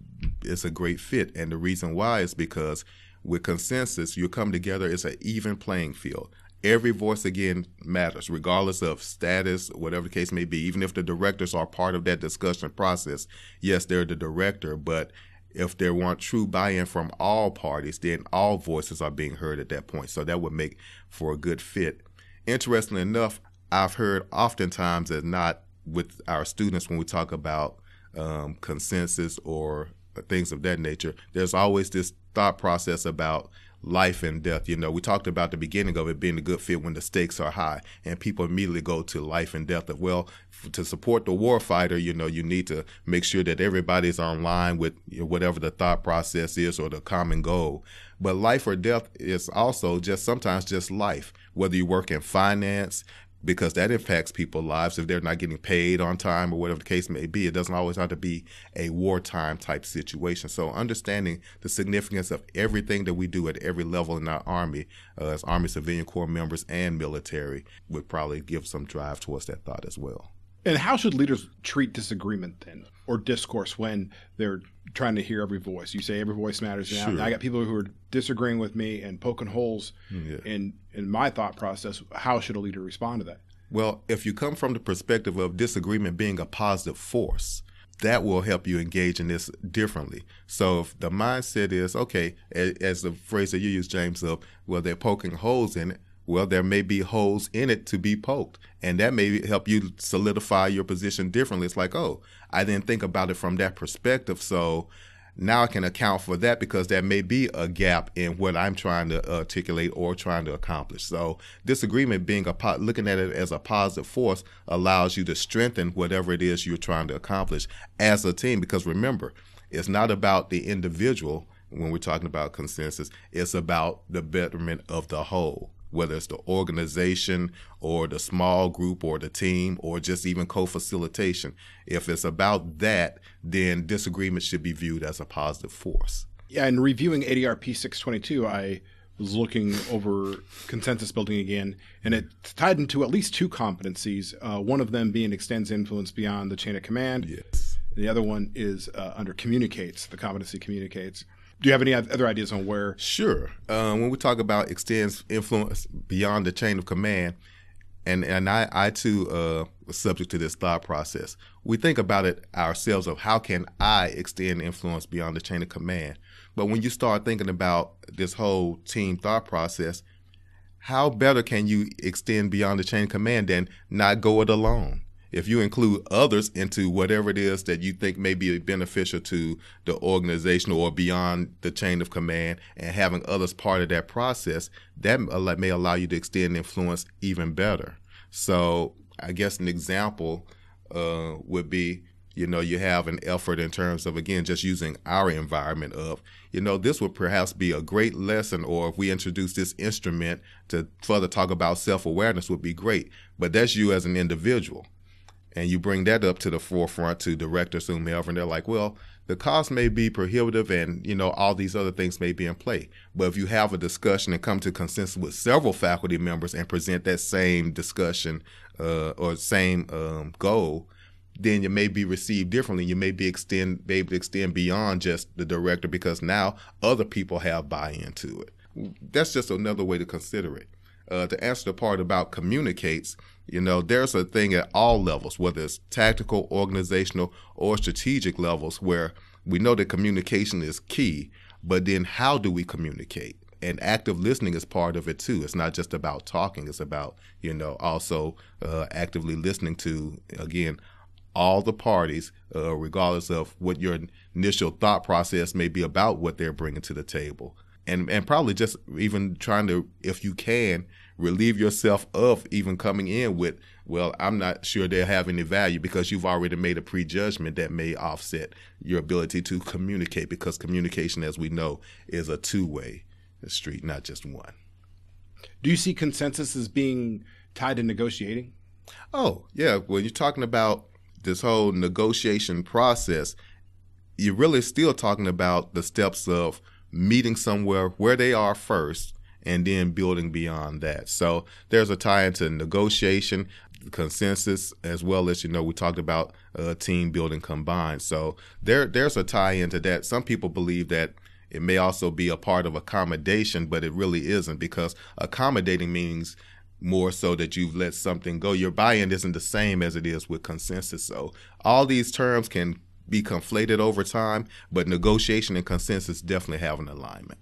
it's 0.45 0.65
a 0.65 0.71
great 0.71 1.01
fit. 1.01 1.35
And 1.35 1.51
the 1.51 1.57
reason 1.57 1.95
why 1.95 2.21
is 2.21 2.35
because 2.35 2.85
with 3.25 3.43
consensus, 3.43 4.17
you 4.17 4.29
come 4.29 4.53
together, 4.53 4.89
it's 4.89 5.05
an 5.05 5.17
even 5.21 5.57
playing 5.57 5.95
field. 5.95 6.35
Every 6.65 6.93
voice 6.93 7.25
again 7.25 7.67
matters, 7.85 8.31
regardless 8.31 8.83
of 8.83 9.03
status, 9.03 9.69
whatever 9.71 10.05
the 10.05 10.15
case 10.15 10.31
may 10.31 10.45
be. 10.45 10.59
Even 10.59 10.83
if 10.83 10.95
the 10.95 11.03
directors 11.03 11.55
are 11.55 11.67
part 11.67 11.97
of 11.97 12.05
that 12.05 12.21
discussion 12.21 12.71
process, 12.71 13.27
yes, 13.61 13.85
they're 13.85 14.05
the 14.05 14.15
director, 14.15 14.77
but 14.77 15.11
if 15.51 15.77
there 15.77 15.93
weren't 15.93 16.21
true 16.21 16.47
buy-in 16.47 16.87
from 16.87 17.11
all 17.19 17.51
parties, 17.51 17.99
then 17.99 18.23
all 18.33 18.59
voices 18.59 19.03
are 19.03 19.11
being 19.11 19.35
heard 19.37 19.59
at 19.59 19.69
that 19.71 19.89
point. 19.89 20.09
So 20.09 20.25
that 20.25 20.41
would 20.41 20.53
make 20.53 20.79
for 21.09 21.33
a 21.33 21.37
good 21.37 21.61
fit. 21.61 22.01
Interestingly 22.47 23.03
enough, 23.03 23.41
I've 23.71 23.95
heard 23.95 24.27
oftentimes 24.33 25.09
that 25.09 25.25
not 25.25 25.63
with 25.85 26.21
our 26.29 26.45
students 26.45 26.89
when 26.89 26.99
we 26.99 27.05
talk 27.05 27.33
about 27.33 27.82
um, 28.17 28.57
consensus 28.61 29.39
or 29.45 29.89
things 30.29 30.53
of 30.53 30.63
that 30.63 30.79
nature, 30.79 31.15
there's 31.33 31.55
always 31.55 31.91
this 31.91 32.13
thought 32.35 32.59
process 32.59 33.05
about 33.05 33.51
life 33.83 34.23
and 34.23 34.43
death. 34.43 34.69
You 34.69 34.77
know, 34.77 34.91
we 34.91 35.01
talked 35.01 35.27
about 35.27 35.51
the 35.51 35.57
beginning 35.57 35.97
of 35.97 36.09
it 36.09 36.21
being 36.21 36.39
a 36.39 36.43
good 36.43 36.61
fit 36.61 36.83
when 36.83 36.95
the 36.95 37.01
stakes 37.01 37.41
are 37.41 37.51
high, 37.51 37.81
and 38.05 38.19
people 38.19 38.45
immediately 38.45 38.81
go 38.81 39.03
to 39.03 39.21
life 39.21 39.55
and 39.55 39.67
death. 39.67 39.89
Of 39.91 40.01
well, 40.01 40.29
to 40.73 40.85
support 40.85 41.25
the 41.25 41.33
warfighter, 41.33 42.01
you 42.01 42.13
know, 42.13 42.27
you 42.27 42.43
need 42.43 42.67
to 42.69 42.85
make 43.07 43.25
sure 43.25 43.43
that 43.45 43.61
everybody's 43.61 44.21
online 44.21 44.79
with 44.79 44.95
you 45.09 45.21
know, 45.21 45.27
whatever 45.27 45.61
the 45.61 45.71
thought 45.71 46.05
process 46.05 46.57
is 46.57 46.79
or 46.79 46.89
the 46.89 47.01
common 47.01 47.43
goal. 47.43 47.85
But 48.21 48.37
life 48.37 48.67
or 48.67 48.77
death 48.77 49.09
is 49.19 49.49
also 49.49 49.99
just 49.99 50.25
sometimes 50.25 50.65
just 50.65 50.91
life. 50.91 51.33
Whether 51.55 51.77
you 51.77 51.87
work 51.87 52.11
in 52.11 52.21
finance, 52.21 53.05
because 53.45 53.73
that 53.75 53.91
impacts 53.91 54.33
people's 54.33 54.65
lives 54.65 54.99
if 54.99 55.07
they're 55.07 55.21
not 55.21 55.39
getting 55.39 55.59
paid 55.59 56.01
on 56.01 56.17
time 56.17 56.53
or 56.53 56.61
whatever 56.61 56.79
the 56.79 56.85
case 56.85 57.09
may 57.09 57.27
be. 57.27 57.47
It 57.47 57.55
doesn't 57.55 57.75
always 57.75 57.97
have 57.97 58.11
to 58.11 58.17
be 58.17 58.45
a 58.77 58.91
wartime 58.91 59.59
type 59.59 59.85
situation. 59.85 60.49
So 60.49 60.71
understanding 60.71 61.41
the 61.61 61.69
significance 61.69 62.31
of 62.31 62.43
everything 62.55 63.05
that 63.05 63.15
we 63.15 63.27
do 63.27 63.49
at 63.49 63.57
every 63.59 63.85
level 63.85 64.17
in 64.17 64.29
our 64.29 64.43
Army, 64.47 64.87
uh, 65.21 65.27
as 65.27 65.45
Army 65.45 65.69
Civilian 65.69 66.05
Corps 66.05 66.27
members 66.27 66.65
and 66.69 66.99
military, 66.99 67.65
would 67.89 68.09
probably 68.09 68.41
give 68.41 68.67
some 68.67 68.85
drive 68.85 69.21
towards 69.21 69.47
that 69.47 69.65
thought 69.65 69.85
as 69.87 69.99
well. 69.99 70.33
And 70.65 70.79
how 70.79 70.97
should 70.97 71.15
leaders 71.15 71.49
treat 71.63 71.93
disagreement 71.93 72.65
then, 72.65 72.87
or 73.07 73.19
discourse 73.19 73.79
when 73.79 74.11
they're 74.37 74.61
trying 74.95 75.15
to 75.17 75.23
hear 75.23 75.43
every 75.43 75.59
voice? 75.59 75.95
You 75.95 76.03
say 76.03 76.21
every 76.21 76.35
voice 76.35 76.61
matters. 76.61 76.89
Sure. 76.89 77.09
Now 77.09 77.25
I 77.25 77.31
got 77.31 77.41
people 77.41 77.65
who 77.65 77.75
are 77.77 77.87
disagreeing 78.11 78.59
with 78.59 78.77
me 78.77 79.03
and 79.03 79.21
poking 79.21 79.49
holes 79.49 79.93
mm, 80.11 80.31
yeah. 80.31 80.53
in 80.53 80.75
in 80.93 81.11
my 81.11 81.31
thought 81.31 81.57
process. 81.57 82.03
How 82.13 82.41
should 82.41 82.57
a 82.57 82.61
leader 82.61 82.81
respond 82.81 83.21
to 83.21 83.25
that? 83.27 83.41
Well, 83.71 84.03
if 84.09 84.27
you 84.27 84.35
come 84.35 84.55
from 84.55 84.75
the 84.75 84.81
perspective 84.81 85.39
of 85.39 85.57
disagreement 85.57 86.19
being 86.19 86.39
a 86.39 86.45
positive 86.45 86.99
force, 86.99 87.63
that 88.03 88.23
will 88.23 88.43
help 88.43 88.67
you 88.67 88.79
engage 88.79 89.19
in 89.19 89.29
this 89.29 89.51
differently. 89.69 90.25
So 90.47 90.81
if 90.81 90.99
the 90.99 91.11
mindset 91.11 91.73
is 91.73 91.97
okay, 91.97 92.35
as 92.53 93.03
the 93.03 93.13
phrase 93.13 93.53
that 93.53 93.61
you 93.61 93.71
use, 93.71 93.89
James, 93.89 94.23
of 94.23 94.41
well, 94.67 94.83
they're 94.83 94.95
poking 94.97 95.33
holes 95.33 95.77
in 95.77 95.93
it 95.93 96.01
well, 96.27 96.47
there 96.47 96.63
may 96.63 96.83
be 96.83 97.01
holes 97.01 97.51
in 97.53 97.71
it 97.71 97.87
to 97.87 97.99
be 97.99 98.17
poked, 98.17 98.59
and 98.83 98.99
that 99.01 99.15
may 99.15 99.47
help 99.47 99.69
you 99.69 99.93
solidify 99.99 100.69
your 100.69 100.85
position 100.85 101.31
differently. 101.31 101.67
It's 101.67 101.77
like, 101.77 101.95
oh, 101.95 102.21
I 102.51 102.65
didn't 102.65 102.87
think 102.87 103.03
about 103.03 103.31
it 103.31 103.35
from 103.35 103.57
that 103.57 103.77
perspective, 103.77 104.41
so 104.41 104.89
now 105.37 105.63
I 105.63 105.67
can 105.67 105.83
account 105.83 106.21
for 106.23 106.37
that 106.39 106.61
because 106.61 106.89
there 106.89 107.03
may 107.03 107.23
be 107.23 107.49
a 107.55 107.67
gap 107.67 108.11
in 108.15 108.37
what 108.37 108.57
I'm 108.57 108.75
trying 108.75 109.09
to 109.09 109.33
articulate 109.33 109.91
or 109.95 110.15
trying 110.15 110.45
to 110.45 110.53
accomplish. 110.53 111.05
So 111.05 111.39
disagreement 111.65 112.27
being 112.27 112.47
a 112.47 112.77
looking 112.77 113.09
at 113.09 113.19
it 113.19 113.33
as 113.33 113.51
a 113.51 113.59
positive 113.59 114.07
force 114.07 114.45
allows 114.69 115.17
you 115.17 115.25
to 115.25 115.35
strengthen 115.35 115.93
whatever 115.93 116.33
it 116.33 116.43
is 116.43 116.67
you're 116.67 116.77
trying 116.77 117.09
to 117.09 117.15
accomplish 117.15 117.67
as 117.99 118.25
a 118.27 118.35
team. 118.35 118.61
Because 118.61 118.85
remember, 118.85 119.33
it's 119.71 119.89
not 119.89 120.11
about 120.11 120.51
the 120.51 120.67
individual 120.67 121.47
when 121.71 121.91
we're 121.91 121.99
talking 121.99 122.27
about 122.27 122.53
consensus. 122.53 123.09
It's 123.33 123.55
about 123.55 124.03
the 124.11 124.21
betterment 124.21 124.83
of 124.89 125.09
the 125.09 125.25
whole 125.25 125.71
whether 125.93 126.17
it's 126.17 126.27
the 126.27 126.39
organization 126.49 127.53
or 127.81 128.09
the 128.09 128.19
small 128.19 128.69
group 128.69 129.05
or 129.05 129.19
the 129.19 129.29
team 129.29 129.79
or 129.83 130.01
just 130.01 130.27
even 130.27 130.47
co-facilitation. 130.47 131.55
If 131.87 132.09
it's 132.09 132.25
about 132.25 132.79
that, 132.79 133.19
then 133.43 133.87
disagreement 133.87 134.43
should 134.43 134.63
be 134.63 134.73
viewed 134.73 135.03
as 135.03 135.21
a 135.21 135.25
positive 135.25 135.73
force. 135.73 136.27
Yeah, 136.49 136.67
and 136.67 136.83
reviewing 136.83 137.23
ADRP 137.23 137.77
622, 137.77 138.47
I 138.47 138.83
was 139.19 139.35
looking 139.35 139.75
over 139.91 140.37
consensus 140.67 141.13
building 141.13 141.39
again, 141.39 141.77
and 142.05 142.15
it's 142.15 142.53
tied 142.55 142.79
into 142.79 143.03
at 143.03 143.11
least 143.11 143.35
two 143.35 143.49
competencies. 143.49 144.35
Uh, 144.43 144.61
one 144.61 144.81
of 144.81 144.91
them 144.91 145.13
being 145.13 145.33
extends 145.33 145.71
influence 145.71 146.11
beyond 146.11 146.51
the 146.51 146.57
chain 146.57 146.77
of 146.77 146.83
command. 146.83 147.27
Yes. 147.27 147.79
The 147.95 148.09
other 148.09 148.23
one 148.23 148.51
is 148.55 148.89
uh, 148.95 149.13
under 149.17 149.35
communicates. 149.35 150.07
The 150.07 150.17
competency 150.17 150.59
communicates. 150.59 151.25
Do 151.63 151.69
you 151.69 151.73
have 151.73 151.83
any 151.83 151.95
other 151.95 152.27
ideas 152.27 152.51
on 152.51 152.67
where? 152.67 152.97
Sure. 152.99 153.53
Um, 153.69 154.01
when 154.01 154.11
we 154.11 154.19
talk 154.19 154.41
about 154.41 154.69
extends 154.69 155.23
influence 155.29 155.87
beyond 155.87 156.45
the 156.45 156.51
chain 156.51 156.77
of 156.77 156.87
command, 156.87 157.37
and 158.05 158.25
and 158.25 158.51
I 158.51 158.69
I 158.73 158.91
too 158.91 159.31
uh, 159.31 159.65
was 159.87 159.97
subject 159.97 160.29
to 160.33 160.39
this 160.39 160.57
thought 160.57 160.83
process. 160.83 161.37
We 161.63 161.77
think 161.77 161.99
about 161.99 162.27
it 162.27 162.45
ourselves 162.53 163.07
of 163.07 163.19
how 163.19 163.39
can 163.39 163.67
I 163.79 164.07
extend 164.07 164.61
influence 164.61 165.07
beyond 165.07 165.37
the 165.37 165.41
chain 165.41 165.63
of 165.63 165.69
command. 165.69 166.19
But 166.57 166.67
when 166.67 166.83
you 166.83 166.91
start 166.91 167.25
thinking 167.25 167.49
about 167.49 167.95
this 168.09 168.33
whole 168.33 168.79
team 168.79 169.17
thought 169.17 169.45
process, 169.45 170.03
how 170.79 171.11
better 171.11 171.45
can 171.45 171.69
you 171.69 171.87
extend 172.03 172.51
beyond 172.51 172.81
the 172.81 172.85
chain 172.85 173.05
of 173.05 173.11
command 173.11 173.47
than 173.47 173.69
not 173.89 174.21
go 174.21 174.41
it 174.41 174.51
alone? 174.51 175.03
If 175.33 175.49
you 175.49 175.61
include 175.61 176.07
others 176.11 176.51
into 176.51 176.89
whatever 176.91 177.31
it 177.31 177.39
is 177.39 177.65
that 177.65 177.81
you 177.81 177.93
think 177.93 178.19
may 178.19 178.35
be 178.35 178.59
beneficial 178.59 179.21
to 179.21 179.59
the 179.87 179.97
organization 179.99 180.73
or 180.73 180.93
beyond 180.93 181.55
the 181.63 181.71
chain 181.71 182.01
of 182.01 182.11
command 182.11 182.61
and 182.77 182.95
having 182.95 183.25
others 183.27 183.53
part 183.53 183.83
of 183.83 183.89
that 183.89 184.09
process, 184.09 184.71
that 184.97 185.19
may 185.59 185.71
allow 185.71 185.95
you 185.95 186.07
to 186.07 186.17
extend 186.17 186.57
influence 186.57 187.07
even 187.21 187.53
better. 187.53 187.97
So 188.31 188.95
I 189.19 189.33
guess 189.33 189.59
an 189.59 189.69
example 189.69 190.47
uh, 190.95 191.37
would 191.47 191.71
be 191.71 192.05
you 192.35 192.47
know, 192.47 192.61
you 192.61 192.79
have 192.79 193.09
an 193.09 193.19
effort 193.23 193.61
in 193.61 193.71
terms 193.71 194.07
of, 194.07 194.17
again, 194.17 194.45
just 194.45 194.65
using 194.65 194.97
our 195.05 195.31
environment 195.31 195.93
of, 195.93 196.23
you 196.51 196.61
know, 196.61 196.79
this 196.79 197.01
would 197.01 197.15
perhaps 197.15 197.53
be 197.53 197.73
a 197.73 197.83
great 197.83 198.15
lesson, 198.15 198.65
or 198.65 198.89
if 198.89 198.97
we 198.97 199.11
introduce 199.11 199.53
this 199.53 199.75
instrument 199.79 200.41
to 200.69 200.89
further 201.03 201.29
talk 201.29 201.51
about 201.51 201.79
self 201.79 202.07
awareness, 202.07 202.49
would 202.49 202.63
be 202.63 202.75
great. 202.75 203.11
But 203.39 203.53
that's 203.53 203.77
you 203.77 203.93
as 203.93 204.07
an 204.07 204.17
individual. 204.17 204.87
And 205.55 205.69
you 205.69 205.79
bring 205.79 206.05
that 206.05 206.25
up 206.25 206.39
to 206.41 206.51
the 206.51 206.59
forefront 206.59 207.21
to 207.21 207.37
directors, 207.37 207.87
whomever, 207.87 208.31
and 208.31 208.37
they're 208.37 208.45
like, 208.45 208.67
well, 208.67 208.97
the 209.27 209.37
cost 209.37 209.71
may 209.71 209.89
be 209.89 210.11
prohibitive 210.11 210.71
and, 210.71 211.07
you 211.07 211.15
know, 211.15 211.31
all 211.31 211.55
these 211.55 211.77
other 211.77 211.93
things 211.93 212.21
may 212.21 212.33
be 212.33 212.47
in 212.47 212.55
play. 212.55 212.89
But 213.15 213.29
if 213.29 213.37
you 213.37 213.47
have 213.47 213.73
a 213.73 213.79
discussion 213.79 214.33
and 214.33 214.43
come 214.43 214.61
to 214.61 214.73
consensus 214.73 215.17
with 215.17 215.35
several 215.35 215.73
faculty 215.73 216.19
members 216.19 216.55
and 216.55 216.69
present 216.69 217.05
that 217.05 217.19
same 217.19 217.73
discussion 217.73 218.43
uh, 218.81 219.11
or 219.11 219.37
same 219.37 219.87
um, 219.93 220.35
goal, 220.39 220.89
then 221.39 221.63
you 221.63 221.71
may 221.71 221.89
be 221.89 222.05
received 222.05 222.51
differently. 222.51 222.85
You 222.85 222.97
may 222.97 223.11
be 223.11 223.27
extend 223.27 223.87
be 223.87 223.95
able 223.95 224.11
to 224.11 224.17
extend 224.17 224.55
beyond 224.55 225.03
just 225.03 225.35
the 225.37 225.45
director 225.45 225.89
because 225.89 226.21
now 226.21 226.57
other 226.83 227.05
people 227.05 227.39
have 227.39 227.69
buy-in 227.69 228.13
to 228.13 228.43
it. 228.43 228.97
That's 229.13 229.33
just 229.33 229.51
another 229.51 229.85
way 229.85 229.99
to 229.99 230.07
consider 230.07 230.57
it. 230.57 230.69
Uh, 231.13 231.27
to 231.27 231.45
answer 231.45 231.67
the 231.67 231.75
part 231.75 232.01
about 232.01 232.33
communicates, 232.33 233.17
you 233.47 233.61
know, 233.61 233.83
there's 233.83 234.15
a 234.15 234.25
thing 234.25 234.55
at 234.55 234.71
all 234.73 235.03
levels, 235.03 235.39
whether 235.39 235.63
it's 235.63 235.81
tactical, 235.91 236.49
organizational, 236.51 237.33
or 237.55 237.77
strategic 237.77 238.39
levels, 238.39 238.81
where 238.81 239.13
we 239.45 239.59
know 239.59 239.75
that 239.75 239.87
communication 239.87 240.63
is 240.63 240.81
key. 240.81 241.31
But 241.63 241.85
then, 241.85 242.05
how 242.05 242.39
do 242.39 242.51
we 242.51 242.65
communicate? 242.65 243.37
and 243.65 243.81
active 243.81 244.19
listening 244.19 244.55
is 244.55 244.65
part 244.65 244.97
of 244.97 245.07
it 245.07 245.21
too. 245.21 245.45
It's 245.45 245.55
not 245.55 245.73
just 245.73 245.95
about 245.95 246.27
talking; 246.27 246.67
it's 246.67 246.81
about 246.81 247.17
you 247.41 247.55
know 247.55 247.77
also 247.79 248.35
uh, 248.61 248.87
actively 248.91 249.37
listening 249.37 249.77
to 249.77 250.21
again 250.39 250.81
all 251.35 251.63
the 251.63 251.73
parties, 251.73 252.33
uh, 252.55 252.75
regardless 252.75 253.31
of 253.31 253.55
what 253.59 253.81
your 253.81 253.99
initial 254.35 254.71
thought 254.71 255.05
process 255.05 255.55
may 255.55 255.69
be 255.69 255.83
about 255.83 256.19
what 256.19 256.39
they're 256.39 256.53
bringing 256.53 256.83
to 256.83 256.95
the 256.95 257.03
table. 257.03 257.57
And, 257.87 258.09
and 258.11 258.27
probably 258.27 258.55
just 258.55 258.77
even 258.97 259.37
trying 259.37 259.67
to, 259.67 259.89
if 260.03 260.23
you 260.23 260.35
can, 260.35 260.87
relieve 261.19 261.59
yourself 261.59 262.07
of 262.15 262.47
even 262.51 262.77
coming 262.77 263.09
in 263.09 263.37
with, 263.37 263.57
well, 263.87 264.15
I'm 264.19 264.39
not 264.39 264.65
sure 264.65 264.89
they'll 264.89 265.07
have 265.07 265.29
any 265.29 265.43
value 265.43 265.81
because 265.81 266.11
you've 266.11 266.27
already 266.27 266.57
made 266.57 266.79
a 266.79 266.83
prejudgment 266.83 267.57
that 267.57 267.71
may 267.71 267.95
offset 267.95 268.55
your 268.83 269.01
ability 269.01 269.43
to 269.43 269.59
communicate 269.61 270.29
because 270.29 270.59
communication, 270.59 271.23
as 271.23 271.39
we 271.39 271.49
know, 271.49 271.81
is 272.09 272.29
a 272.29 272.37
two 272.37 272.67
way 272.67 273.05
street, 273.49 273.85
not 273.85 274.05
just 274.05 274.25
one. 274.25 274.55
Do 275.63 275.71
you 275.71 275.77
see 275.77 275.95
consensus 275.95 276.55
as 276.55 276.69
being 276.69 277.25
tied 277.55 277.77
to 277.79 277.83
negotiating? 277.83 278.53
Oh, 279.13 279.47
yeah. 279.53 279.79
When 279.79 280.05
you're 280.05 280.11
talking 280.11 280.43
about 280.43 280.87
this 281.23 281.41
whole 281.41 281.73
negotiation 281.73 282.63
process, 282.63 283.35
you're 284.17 284.35
really 284.35 284.63
still 284.63 284.95
talking 284.95 285.27
about 285.27 285.75
the 285.75 285.83
steps 285.83 286.29
of 286.29 286.61
meeting 286.91 287.37
somewhere 287.37 287.89
where 287.91 288.17
they 288.17 288.33
are 288.33 288.55
first 288.55 289.15
and 289.45 289.67
then 289.67 289.91
building 289.91 290.31
beyond 290.31 290.81
that. 290.83 291.09
So 291.09 291.45
there's 291.69 291.91
a 291.91 291.97
tie 291.97 292.25
into 292.25 292.49
negotiation, 292.51 293.49
consensus, 293.91 294.73
as 294.85 295.03
well 295.03 295.29
as 295.29 295.43
you 295.43 295.51
know 295.51 295.63
we 295.63 295.75
talked 295.75 295.99
about 295.99 296.35
uh, 296.57 296.75
team 296.75 297.11
building 297.11 297.41
combined. 297.41 298.03
So 298.03 298.37
there 298.63 298.87
there's 298.87 299.17
a 299.17 299.25
tie 299.25 299.53
into 299.53 299.81
that. 299.81 300.05
Some 300.05 300.23
people 300.23 300.49
believe 300.49 300.89
that 300.89 301.15
it 301.51 301.61
may 301.61 301.77
also 301.77 302.11
be 302.11 302.29
a 302.29 302.37
part 302.37 302.65
of 302.65 302.75
accommodation, 302.75 303.67
but 303.67 303.85
it 303.85 303.93
really 303.93 304.29
isn't 304.29 304.59
because 304.59 304.95
accommodating 305.19 305.93
means 305.93 306.37
more 306.81 307.13
so 307.13 307.35
that 307.37 307.57
you've 307.57 307.77
let 307.77 307.95
something 307.95 308.41
go. 308.41 308.53
Your 308.53 308.71
buy-in 308.71 309.13
isn't 309.13 309.33
the 309.33 309.41
same 309.41 309.83
as 309.83 309.95
it 309.95 310.07
is 310.07 310.29
with 310.29 310.43
consensus. 310.43 311.05
So 311.05 311.33
all 311.65 311.87
these 311.87 312.11
terms 312.11 312.49
can 312.49 312.81
be 313.09 313.23
conflated 313.23 313.79
over 313.79 314.03
time, 314.03 314.47
but 314.73 314.89
negotiation 314.89 315.57
and 315.57 315.67
consensus 315.67 316.21
definitely 316.21 316.67
have 316.67 316.81
an 316.81 316.89
alignment. 316.89 317.39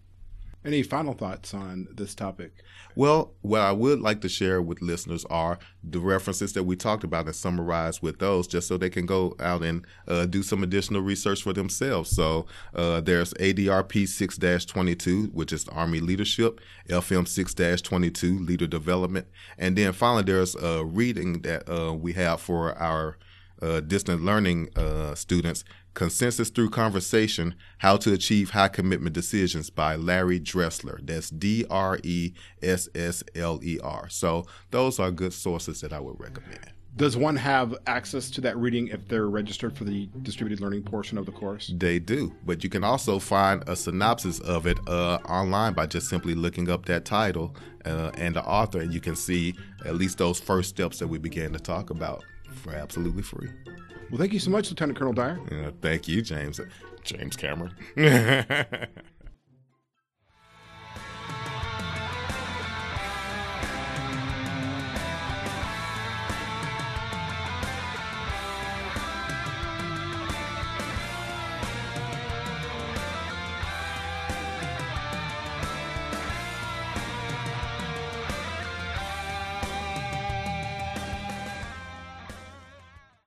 Any 0.62 0.82
final 0.82 1.14
thoughts 1.14 1.54
on 1.54 1.88
this 1.90 2.14
topic? 2.14 2.52
Well, 2.94 3.32
what 3.40 3.62
I 3.62 3.72
would 3.72 4.00
like 4.00 4.20
to 4.20 4.28
share 4.28 4.60
with 4.60 4.82
listeners 4.82 5.24
are 5.30 5.58
the 5.82 6.00
references 6.00 6.52
that 6.52 6.64
we 6.64 6.76
talked 6.76 7.02
about 7.02 7.24
and 7.24 7.34
summarize 7.34 8.02
with 8.02 8.18
those 8.18 8.46
just 8.46 8.68
so 8.68 8.76
they 8.76 8.90
can 8.90 9.06
go 9.06 9.34
out 9.40 9.62
and 9.62 9.86
uh, 10.06 10.26
do 10.26 10.42
some 10.42 10.62
additional 10.62 11.00
research 11.00 11.42
for 11.42 11.54
themselves. 11.54 12.10
So 12.10 12.44
uh, 12.74 13.00
there's 13.00 13.32
ADRP 13.34 14.06
6 14.06 14.38
22, 14.66 15.26
which 15.32 15.52
is 15.52 15.66
Army 15.68 16.00
Leadership, 16.00 16.60
FM 16.88 17.26
6 17.26 17.80
22, 17.80 18.38
Leader 18.40 18.66
Development. 18.66 19.26
And 19.56 19.78
then 19.78 19.94
finally, 19.94 20.24
there's 20.24 20.54
a 20.56 20.84
reading 20.84 21.40
that 21.42 21.70
uh, 21.70 21.94
we 21.94 22.12
have 22.14 22.40
for 22.42 22.76
our 22.76 23.16
uh, 23.62 23.80
distant 23.80 24.24
learning 24.24 24.70
uh, 24.76 25.14
students 25.14 25.64
Consensus 25.94 26.50
Through 26.50 26.70
Conversation 26.70 27.54
How 27.78 27.96
to 27.98 28.12
Achieve 28.12 28.50
High 28.50 28.68
Commitment 28.68 29.14
Decisions 29.14 29.70
by 29.70 29.96
Larry 29.96 30.38
Dressler. 30.38 31.00
That's 31.02 31.30
D 31.30 31.64
R 31.70 31.98
E 32.02 32.32
S 32.62 32.88
S 32.94 33.22
L 33.34 33.60
E 33.62 33.78
R. 33.82 34.08
So 34.08 34.44
those 34.70 34.98
are 34.98 35.10
good 35.10 35.32
sources 35.32 35.80
that 35.80 35.92
I 35.92 36.00
would 36.00 36.18
recommend. 36.20 36.72
Does 36.96 37.16
one 37.16 37.36
have 37.36 37.74
access 37.86 38.28
to 38.30 38.40
that 38.40 38.56
reading 38.56 38.88
if 38.88 39.06
they're 39.06 39.28
registered 39.28 39.76
for 39.76 39.84
the 39.84 40.08
distributed 40.22 40.60
learning 40.60 40.82
portion 40.82 41.18
of 41.18 41.24
the 41.24 41.32
course? 41.32 41.72
They 41.76 42.00
do, 42.00 42.34
but 42.44 42.64
you 42.64 42.70
can 42.70 42.82
also 42.82 43.20
find 43.20 43.62
a 43.68 43.76
synopsis 43.76 44.40
of 44.40 44.66
it 44.66 44.78
uh, 44.88 45.18
online 45.28 45.72
by 45.72 45.86
just 45.86 46.08
simply 46.08 46.34
looking 46.34 46.68
up 46.68 46.86
that 46.86 47.04
title 47.04 47.54
uh, 47.84 48.10
and 48.14 48.34
the 48.34 48.44
author, 48.44 48.80
and 48.80 48.92
you 48.92 49.00
can 49.00 49.14
see 49.14 49.54
at 49.86 49.94
least 49.94 50.18
those 50.18 50.40
first 50.40 50.68
steps 50.68 50.98
that 50.98 51.06
we 51.06 51.18
began 51.18 51.52
to 51.52 51.60
talk 51.60 51.90
about 51.90 52.24
for 52.52 52.74
absolutely 52.74 53.22
free. 53.22 53.48
Well, 54.10 54.18
thank 54.18 54.32
you 54.32 54.38
so 54.40 54.50
much, 54.50 54.70
Lieutenant 54.70 54.98
Colonel 54.98 55.12
Dyer. 55.12 55.38
Uh, 55.50 55.70
thank 55.80 56.08
you, 56.08 56.22
James. 56.22 56.60
James 57.04 57.36
Cameron. 57.36 57.74